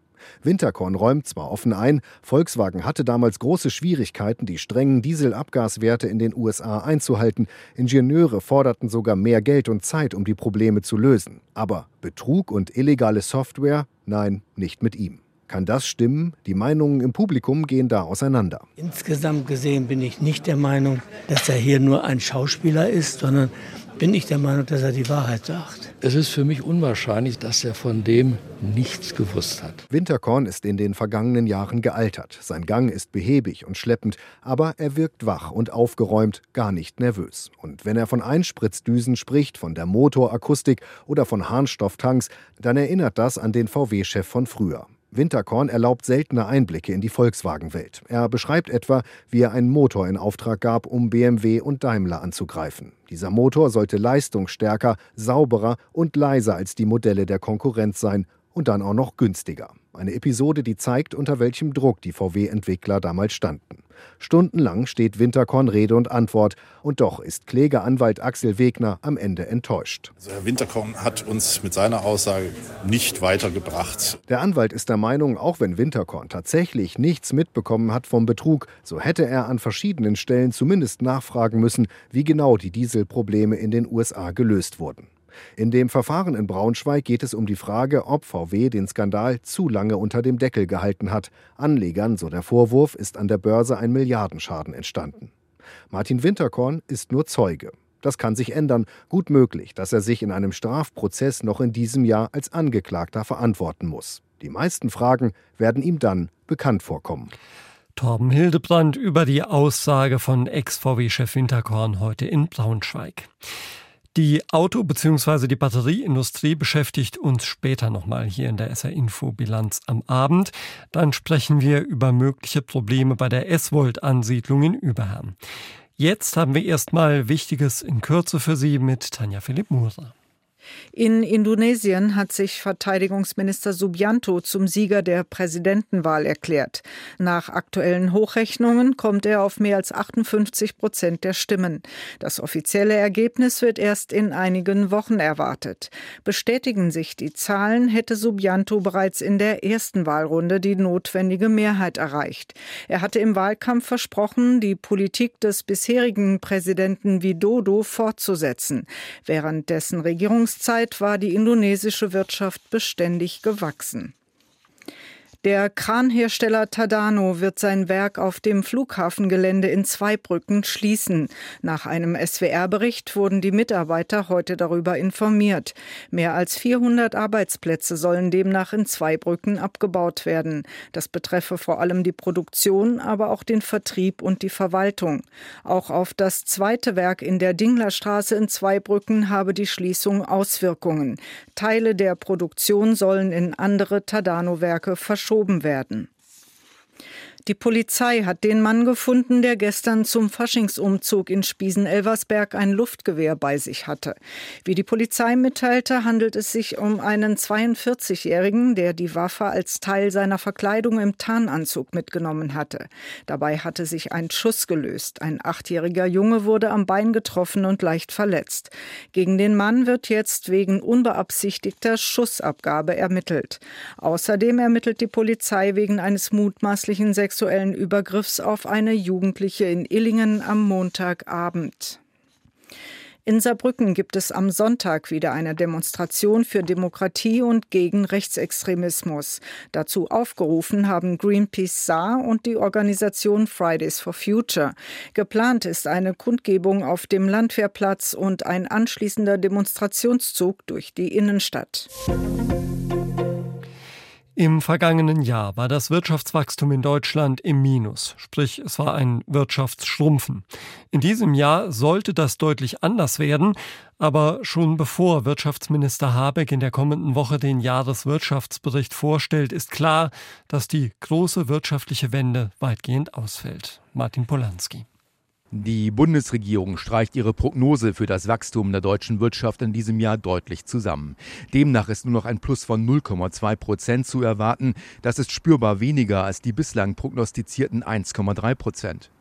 Winterkorn 0.43 0.95
räumt 0.95 1.27
zwar 1.27 1.51
offen 1.51 1.73
ein, 1.73 2.01
Volkswagen 2.23 2.85
hatte 2.85 3.05
damals 3.05 3.39
große 3.39 3.71
Schwierigkeiten, 3.71 4.47
die 4.47 4.59
strengen 4.59 5.03
Dieselabgaswerte 5.03 6.07
in 6.07 6.19
den 6.19 6.35
USA 6.35 6.79
einzuhalten. 6.79 7.47
Ingenieure 7.75 8.41
forderten 8.41 8.89
sogar 8.89 9.17
mehr 9.17 9.43
Geld 9.43 9.69
und 9.69 9.85
Zeit, 9.85 10.15
um 10.15 10.25
die 10.25 10.35
Probleme 10.35 10.83
zu 10.83 10.97
lösen. 10.97 11.41
Aber 11.55 11.89
Betrug 12.01 12.51
und 12.51 12.77
illegale 12.77 13.23
Software? 13.23 13.87
Nein, 14.07 14.43
nicht 14.57 14.83
mit 14.83 14.97
ihm. 14.97 15.24
Kann 15.49 15.67
das 15.67 15.87
stimmen? 15.87 16.33
Die 16.47 16.55
Meinungen 16.55 17.01
im 17.01 17.13
Publikum 17.13 17.67
gehen 17.67 17.89
da 17.89 18.03
auseinander. 18.03 18.61
Insgesamt 18.77 19.47
gesehen 19.47 19.87
bin 19.87 20.01
ich 20.03 20.21
nicht 20.21 20.47
der 20.47 20.57
Meinung, 20.57 21.03
dass 21.29 21.49
er 21.49 21.57
hier 21.57 21.81
nur 21.81 22.05
ein 22.05 22.21
Schauspieler 22.21 22.89
ist, 22.89 23.21
sondern 23.21 23.51
bin 23.99 24.13
ich 24.13 24.27
der 24.27 24.39
Meinung, 24.39 24.67
dass 24.67 24.83
er 24.83 24.93
die 24.93 25.09
Wahrheit 25.09 25.47
sagt. 25.47 25.95
Es 26.01 26.15
ist 26.15 26.29
für 26.29 26.45
mich 26.45 26.63
unwahrscheinlich, 26.63 27.39
dass 27.39 27.65
er 27.65 27.75
von 27.75 28.03
dem 28.03 28.39
nichts 28.61 29.15
gewusst 29.15 29.63
hat. 29.63 29.87
Winterkorn 29.89 30.47
ist 30.47 30.65
in 30.67 30.77
den 30.77 30.95
vergangenen 30.95 31.47
Jahren 31.47 31.81
gealtert. 31.81 32.37
Sein 32.41 32.67
Gang 32.67 32.91
ist 32.91 33.13
behäbig 33.13 33.67
und 33.67 33.79
schleppend, 33.79 34.17
aber 34.43 34.75
er 34.79 34.97
wirkt 34.97 35.27
wach 35.27 35.51
und 35.51 35.73
aufgeräumt, 35.73 36.43
gar 36.53 36.73
nicht 36.73 36.99
nervös. 36.99 37.51
Und 37.59 37.85
wenn 37.85 37.97
er 37.97 38.07
von 38.07 38.21
Einspritzdüsen 38.21 39.17
spricht, 39.17 39.59
von 39.59 39.75
der 39.75 39.87
Motorakustik 39.87 40.81
oder 41.07 41.25
von 41.25 41.49
Harnstofftanks, 41.49 42.29
dann 42.61 42.77
erinnert 42.77 43.19
das 43.19 43.39
an 43.39 43.53
den 43.53 43.69
VW-Chef 43.69 44.27
von 44.27 44.47
früher. 44.47 44.87
Winterkorn 45.17 45.69
erlaubt 45.69 46.05
seltene 46.05 46.47
Einblicke 46.47 46.93
in 46.93 47.01
die 47.01 47.09
Volkswagen-Welt. 47.09 48.03
Er 48.09 48.29
beschreibt 48.29 48.71
etwa, 48.71 49.03
wie 49.31 49.43
er 49.43 49.53
einen 49.53 49.71
Motor 49.71 50.09
in 50.09 50.17
Auftrag 50.17 50.61
gab, 50.61 50.87
um 50.87 51.11
BMW 51.11 51.61
und 51.61 51.85
Daimler 51.85 52.23
anzugreifen. 52.23 52.93
Dieser 53.11 53.31
Motor 53.31 53.71
sollte 53.71 53.97
leistungsstärker, 53.97 54.97
sauberer 55.15 55.77
und 55.93 56.17
leiser 56.17 56.57
als 56.57 56.75
die 56.75 56.87
Modelle 56.87 57.27
der 57.27 57.39
Konkurrenz 57.39 58.01
sein 58.01 58.27
und 58.53 58.69
dann 58.69 58.83
auch 58.83 58.95
noch 58.95 59.17
günstiger. 59.17 59.71
Eine 59.95 60.15
Episode, 60.15 60.65
die 60.65 60.77
zeigt, 60.77 61.15
unter 61.15 61.39
welchem 61.39 61.73
Druck 61.73 62.01
die 62.03 62.13
VW-Entwickler 62.13 63.01
damals 63.01 63.33
standen. 63.33 63.85
Stundenlang 64.19 64.87
steht 64.87 65.21
Winterkorn 65.21 65.69
Rede 65.69 65.95
und 65.95 66.11
Antwort. 66.11 66.57
Und 66.83 67.01
doch 67.01 67.21
ist 67.21 67.47
Klägeranwalt 67.47 68.21
Axel 68.21 68.59
Wegner 68.59 68.99
am 69.03 69.17
Ende 69.17 69.47
enttäuscht. 69.47 70.13
Also 70.17 70.33
Herr 70.33 70.45
Winterkorn 70.45 70.97
hat 70.97 71.27
uns 71.27 71.63
mit 71.63 71.73
seiner 71.75 72.05
Aussage 72.05 72.51
nicht 72.85 73.23
weitergebracht. 73.23 74.19
Der 74.29 74.41
Anwalt 74.41 74.73
ist 74.73 74.89
der 74.89 74.97
Meinung, 74.97 75.39
auch 75.39 75.61
wenn 75.61 75.79
Winterkorn 75.79 76.29
tatsächlich 76.29 76.99
nichts 76.99 77.33
mitbekommen 77.33 77.93
hat 77.93 78.07
vom 78.07 78.27
Betrug, 78.27 78.67
so 78.83 79.01
hätte 79.01 79.27
er 79.27 79.49
an 79.49 79.59
verschiedenen 79.61 80.17
Stellen 80.17 80.53
zumindest 80.53 81.03
nachfragen 81.03 81.61
müssen, 81.61 81.87
wie 82.11 82.25
genau 82.25 82.57
die 82.57 82.71
Dieselprobleme 82.71 83.57
in 83.57 83.71
den 83.71 83.87
USA 83.91 84.33
gelöst 84.33 84.81
wurden. 84.81 85.07
In 85.57 85.71
dem 85.71 85.89
Verfahren 85.89 86.35
in 86.35 86.47
Braunschweig 86.47 87.05
geht 87.05 87.23
es 87.23 87.35
um 87.35 87.47
die 87.47 87.57
Frage, 87.57 88.07
ob 88.07 88.25
VW 88.25 88.71
den 88.71 88.89
Skandal 88.89 89.41
zu 89.43 89.69
lange 89.69 89.97
unter 89.97 90.23
dem 90.23 90.39
Deckel 90.39 90.67
gehalten 90.67 91.11
hat. 91.11 91.31
Anlegern, 91.57 92.17
so 92.17 92.29
der 92.29 92.43
Vorwurf, 92.43 92.95
ist 92.95 93.17
an 93.17 93.29
der 93.29 93.39
Börse 93.39 93.79
ein 93.79 93.93
Milliardenschaden 93.93 94.75
entstanden. 94.75 95.31
Martin 95.91 96.23
Winterkorn 96.23 96.83
ist 96.89 97.13
nur 97.13 97.27
Zeuge. 97.27 97.73
Das 98.01 98.19
kann 98.19 98.37
sich 98.37 98.55
ändern. 98.55 98.85
Gut 99.09 99.31
möglich, 99.31 99.75
dass 99.75 99.93
er 99.93 100.03
sich 100.03 100.23
in 100.23 100.31
einem 100.31 100.53
Strafprozess 100.53 101.43
noch 101.43 101.61
in 101.61 101.73
diesem 101.73 102.05
Jahr 102.05 102.29
als 102.33 102.53
Angeklagter 102.53 103.25
verantworten 103.25 103.87
muss. 103.87 104.21
Die 104.43 104.51
meisten 104.51 104.91
Fragen 104.91 105.33
werden 105.57 105.83
ihm 105.83 105.99
dann 105.99 106.29
bekannt 106.47 106.83
vorkommen. 106.83 107.31
Torben 107.97 108.31
Hildebrand 108.31 108.97
über 108.97 109.25
die 109.25 109.43
Aussage 109.43 110.19
von 110.19 110.49
Ex-VW-Chef 110.49 111.35
Winterkorn 111.35 112.01
heute 112.01 112.27
in 112.27 112.49
Braunschweig. 112.49 113.29
Die 114.17 114.45
Auto- 114.53 114.85
bzw. 114.85 115.49
die 115.49 115.57
Batterieindustrie 115.57 116.55
beschäftigt 116.55 117.19
uns 117.19 117.45
später 117.45 117.91
nochmal 117.91 118.27
hier 118.27 118.49
in 118.49 118.57
der 118.57 118.71
SR-Info-Bilanz 118.71 119.81
am 119.87 120.05
Abend. 120.07 120.53
Dann 120.93 121.13
sprechen 121.13 121.61
wir 121.61 121.81
über 121.81 122.13
mögliche 122.13 122.63
Probleme 122.63 123.17
bei 123.17 123.29
der 123.29 123.51
S-Volt-Ansiedlung 123.51 124.63
in 124.63 124.75
Überherrn. 124.75 125.35
Jetzt 125.97 126.37
haben 126.37 126.55
wir 126.55 126.65
erstmal 126.65 127.29
Wichtiges 127.29 127.83
in 127.83 128.03
Kürze 128.03 128.39
für 128.39 128.55
Sie 128.55 128.79
mit 128.79 129.11
Tanja 129.11 129.41
Philipp 129.41 129.73
Murer. 129.73 130.15
In 130.93 131.23
Indonesien 131.23 132.17
hat 132.17 132.33
sich 132.33 132.63
Verteidigungsminister 132.63 133.73
Subianto 133.73 134.41
zum 134.41 134.69
Sieger 134.69 135.03
der 135.03 135.25
Präsidentenwahl 135.25 136.27
erklärt. 136.27 136.83
Nach 137.19 137.49
aktuellen 137.49 138.13
Hochrechnungen 138.13 138.97
kommt 138.97 139.27
er 139.27 139.43
auf 139.43 139.61
mehr 139.61 139.77
als 139.77 139.93
58 139.93 140.77
Prozent 140.77 141.25
der 141.25 141.33
Stimmen. 141.33 141.83
Das 142.19 142.41
offizielle 142.41 142.95
Ergebnis 142.95 143.63
wird 143.63 143.79
erst 143.79 144.13
in 144.13 144.33
einigen 144.33 144.91
Wochen 144.91 145.19
erwartet. 145.19 145.91
Bestätigen 146.23 146.91
sich 146.91 147.17
die 147.17 147.33
Zahlen, 147.33 147.89
hätte 147.89 148.17
Subianto 148.17 148.81
bereits 148.81 149.21
in 149.21 149.39
der 149.39 149.65
ersten 149.65 150.07
Wahlrunde 150.07 150.61
die 150.61 150.77
notwendige 150.77 151.49
Mehrheit 151.49 151.99
erreicht. 151.99 152.55
Er 152.89 153.01
hatte 153.01 153.19
im 153.19 153.35
Wahlkampf 153.35 153.87
versprochen, 153.87 154.61
die 154.61 154.77
Politik 154.77 155.41
des 155.41 155.63
bisherigen 155.63 156.41
Präsidenten 156.41 157.23
Widodo 157.23 157.83
fortzusetzen. 157.83 158.87
Während 159.25 159.69
dessen 159.71 160.01
Regierungs 160.01 160.54
Anfangszeit 160.55 161.01
war 161.01 161.19
die 161.19 161.35
indonesische 161.35 162.13
Wirtschaft 162.13 162.71
beständig 162.71 163.43
gewachsen. 163.43 164.15
Der 165.45 165.69
Kranhersteller 165.69 166.71
Tadano 166.71 167.39
wird 167.39 167.59
sein 167.59 167.91
Werk 167.91 168.19
auf 168.19 168.41
dem 168.41 168.63
Flughafengelände 168.63 169.69
in 169.69 169.85
Zweibrücken 169.85 170.65
schließen. 170.65 171.29
Nach 171.61 171.85
einem 171.85 172.17
SWR-Bericht 172.17 173.15
wurden 173.15 173.43
die 173.43 173.53
Mitarbeiter 173.53 174.31
heute 174.31 174.57
darüber 174.57 174.97
informiert. 174.97 175.75
Mehr 176.11 176.33
als 176.33 176.57
400 176.57 177.15
Arbeitsplätze 177.15 177.99
sollen 177.99 178.31
demnach 178.31 178.73
in 178.73 178.87
Zweibrücken 178.87 179.59
abgebaut 179.59 180.25
werden. 180.25 180.63
Das 180.93 181.09
betreffe 181.09 181.59
vor 181.59 181.79
allem 181.79 182.05
die 182.05 182.13
Produktion, 182.13 182.99
aber 182.99 183.29
auch 183.29 183.43
den 183.43 183.61
Vertrieb 183.61 184.23
und 184.23 184.41
die 184.41 184.49
Verwaltung. 184.49 185.25
Auch 185.63 185.91
auf 185.91 186.15
das 186.15 186.47
zweite 186.47 186.97
Werk 186.97 187.21
in 187.21 187.39
der 187.39 187.53
Dinglerstraße 187.53 188.35
in 188.35 188.49
Zweibrücken 188.49 189.29
habe 189.29 189.53
die 189.53 189.67
Schließung 189.67 190.25
Auswirkungen. 190.25 191.21
Teile 191.55 191.95
der 191.95 192.15
Produktion 192.15 192.97
sollen 192.97 193.31
in 193.31 193.53
andere 193.53 194.07
Tadano-Werke 194.07 194.97
verschoben 194.97 195.34
verschoben 195.35 195.65
werden. 195.65 196.14
Die 197.47 197.55
Polizei 197.55 198.23
hat 198.23 198.43
den 198.43 198.63
Mann 198.63 198.87
gefunden, 198.87 199.43
der 199.43 199.57
gestern 199.57 200.07
zum 200.07 200.31
Faschingsumzug 200.31 201.29
in 201.29 201.43
Spiesen-Elversberg 201.43 202.55
ein 202.55 202.73
Luftgewehr 202.73 203.37
bei 203.37 203.59
sich 203.59 203.87
hatte. 203.87 204.15
Wie 204.65 204.75
die 204.75 204.83
Polizei 204.83 205.37
mitteilte, 205.37 206.05
handelt 206.05 206.37
es 206.37 206.53
sich 206.53 206.79
um 206.79 207.01
einen 207.01 207.37
42-Jährigen, 207.37 208.75
der 208.75 208.95
die 208.95 209.15
Waffe 209.15 209.45
als 209.45 209.79
Teil 209.81 210.11
seiner 210.11 210.39
Verkleidung 210.39 210.99
im 211.01 211.19
Tarnanzug 211.19 211.95
mitgenommen 211.95 212.55
hatte. 212.55 212.87
Dabei 213.27 213.59
hatte 213.59 213.85
sich 213.85 214.11
ein 214.13 214.31
Schuss 214.31 214.67
gelöst. 214.67 215.21
Ein 215.21 215.39
achtjähriger 215.45 216.07
Junge 216.07 216.47
wurde 216.47 216.71
am 216.71 216.87
Bein 216.87 217.13
getroffen 217.13 217.67
und 217.67 217.83
leicht 217.83 218.11
verletzt. 218.11 218.71
Gegen 219.13 219.37
den 219.37 219.55
Mann 219.55 219.87
wird 219.87 220.09
jetzt 220.09 220.51
wegen 220.51 220.81
unbeabsichtigter 220.81 221.99
Schussabgabe 221.99 222.97
ermittelt. 222.97 223.61
Außerdem 223.99 224.59
ermittelt 224.61 225.03
die 225.03 225.09
Polizei 225.09 225.75
wegen 225.75 226.01
eines 226.01 226.33
mutmaßlichen 226.33 227.13
sexuellen 227.35 227.75
Übergriffs 227.75 228.39
auf 228.39 228.65
eine 228.65 228.93
Jugendliche 228.93 229.65
in 229.65 229.85
Illingen 229.87 230.41
am 230.41 230.63
Montagabend. 230.63 231.99
In 233.25 233.41
Saarbrücken 233.41 233.93
gibt 233.95 234.15
es 234.15 234.31
am 234.31 234.51
Sonntag 234.51 235.11
wieder 235.11 235.33
eine 235.33 235.57
Demonstration 235.57 236.45
für 236.45 236.63
Demokratie 236.63 237.43
und 237.43 237.71
gegen 237.71 238.05
Rechtsextremismus. 238.05 239.41
Dazu 239.73 240.07
aufgerufen 240.07 240.87
haben 240.87 241.19
Greenpeace 241.19 241.87
Saar 241.87 242.25
und 242.25 242.47
die 242.47 242.57
Organisation 242.57 243.49
Fridays 243.49 243.99
for 243.99 244.13
Future. 244.13 244.75
Geplant 245.15 245.65
ist 245.65 245.89
eine 245.89 246.15
Kundgebung 246.15 246.85
auf 246.85 247.09
dem 247.09 247.29
Landwehrplatz 247.29 248.15
und 248.15 248.47
ein 248.47 248.69
anschließender 248.69 249.39
Demonstrationszug 249.39 250.65
durch 250.69 250.95
die 250.95 251.09
Innenstadt. 251.09 251.89
Im 254.37 254.61
vergangenen 254.61 255.23
Jahr 255.23 255.57
war 255.57 255.69
das 255.69 255.91
Wirtschaftswachstum 255.91 256.73
in 256.73 256.83
Deutschland 256.83 257.41
im 257.43 257.63
Minus, 257.63 258.17
sprich 258.17 258.59
es 258.59 258.81
war 258.81 258.93
ein 258.95 259.23
Wirtschaftsschrumpfen. 259.29 260.43
In 260.91 261.01
diesem 261.01 261.35
Jahr 261.35 261.71
sollte 261.71 262.15
das 262.15 262.37
deutlich 262.37 262.83
anders 262.83 263.21
werden, 263.21 263.55
aber 263.97 264.41
schon 264.43 264.77
bevor 264.77 265.25
Wirtschaftsminister 265.25 266.15
Habeck 266.15 266.51
in 266.51 266.59
der 266.59 266.73
kommenden 266.73 267.15
Woche 267.15 267.39
den 267.39 267.61
Jahreswirtschaftsbericht 267.61 268.93
vorstellt, 268.93 269.53
ist 269.53 269.71
klar, 269.71 270.11
dass 270.49 270.67
die 270.67 270.91
große 270.99 271.47
wirtschaftliche 271.49 272.11
Wende 272.11 272.51
weitgehend 272.59 273.15
ausfällt. 273.15 273.81
Martin 273.93 274.27
Polanski. 274.27 274.85
Die 275.57 275.93
Bundesregierung 275.93 276.79
streicht 276.79 277.15
ihre 277.15 277.33
Prognose 277.33 277.95
für 277.95 278.07
das 278.07 278.27
Wachstum 278.27 278.73
der 278.73 278.81
deutschen 278.81 279.21
Wirtschaft 279.21 279.63
in 279.63 279.73
diesem 279.73 280.01
Jahr 280.01 280.19
deutlich 280.19 280.65
zusammen. 280.65 281.15
Demnach 281.53 281.89
ist 281.89 282.05
nur 282.05 282.13
noch 282.13 282.25
ein 282.25 282.41
Plus 282.41 282.65
von 282.65 282.85
0,2 282.85 283.55
Prozent 283.55 284.05
zu 284.05 284.21
erwarten. 284.21 284.75
Das 285.01 285.21
ist 285.21 285.31
spürbar 285.31 285.79
weniger 285.79 286.25
als 286.25 286.41
die 286.41 286.53
bislang 286.53 286.97
prognostizierten 286.97 287.85
1,3 287.85 288.57
Prozent. 288.57 289.13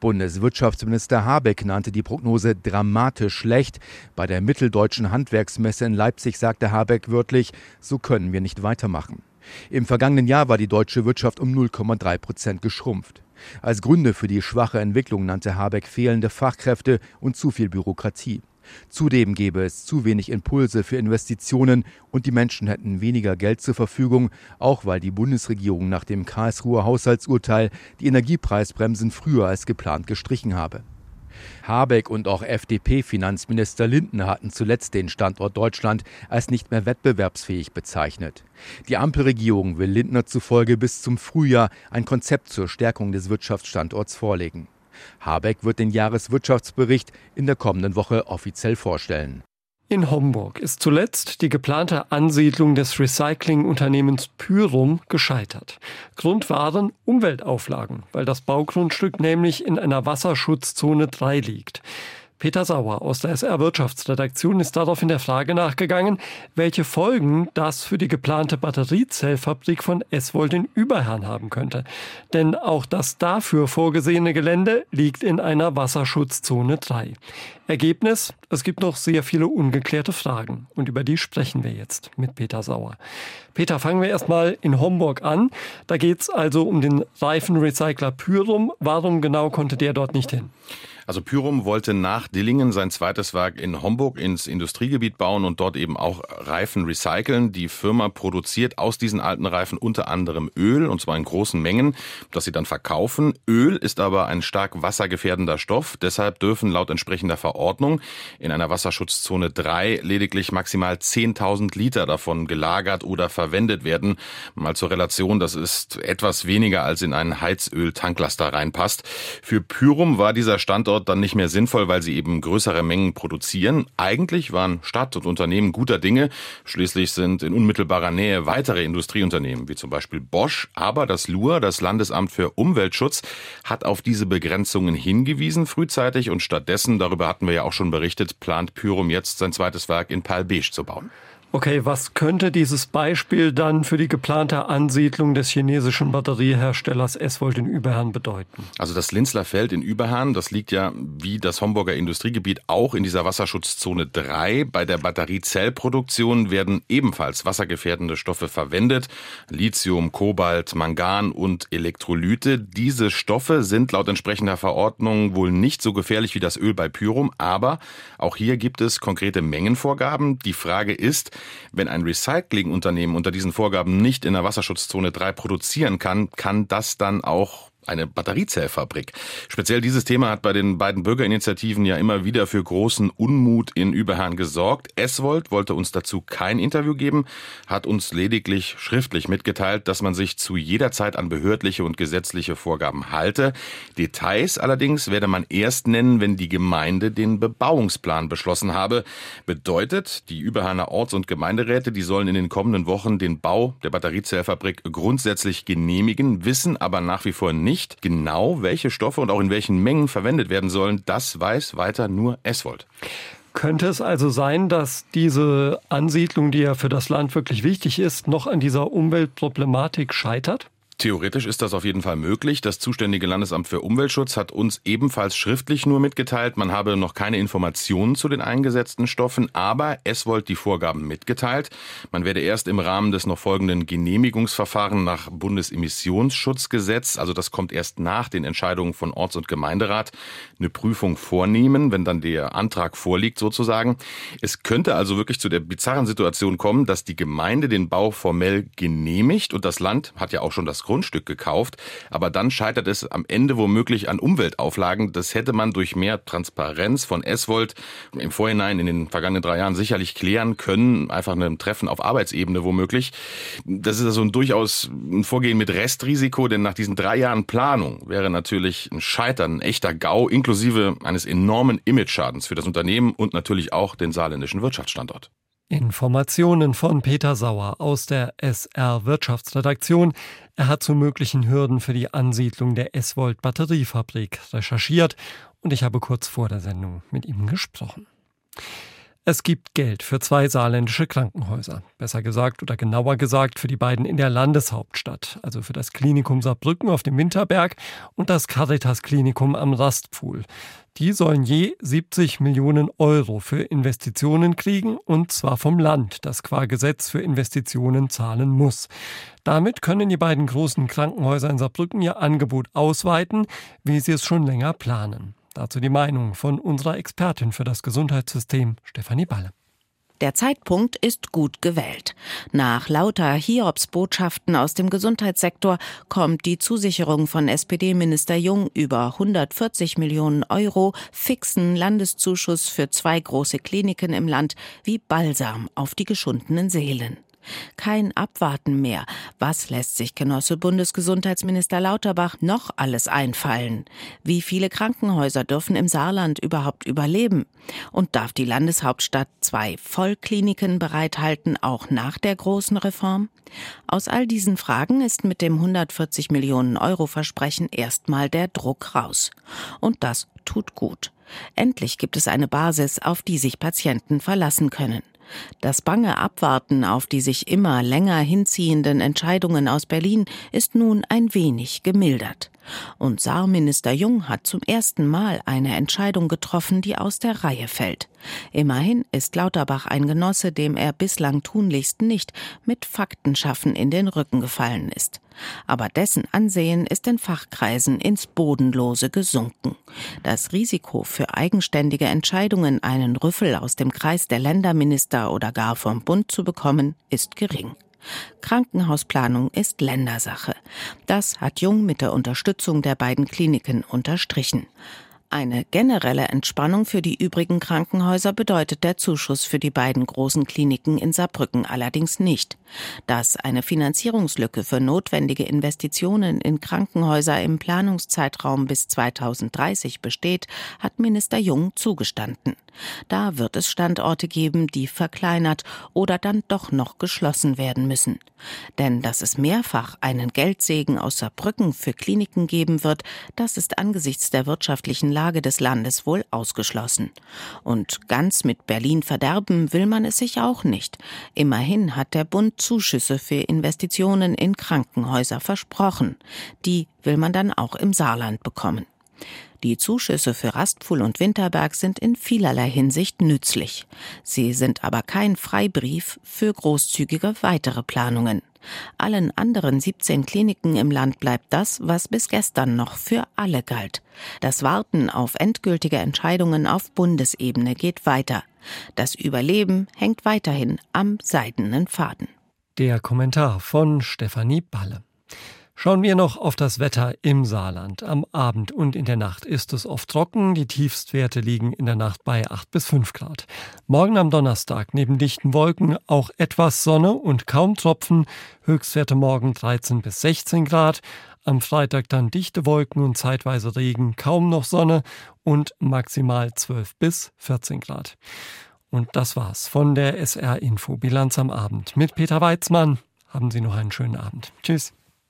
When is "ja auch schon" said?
137.54-137.90, 250.32-250.64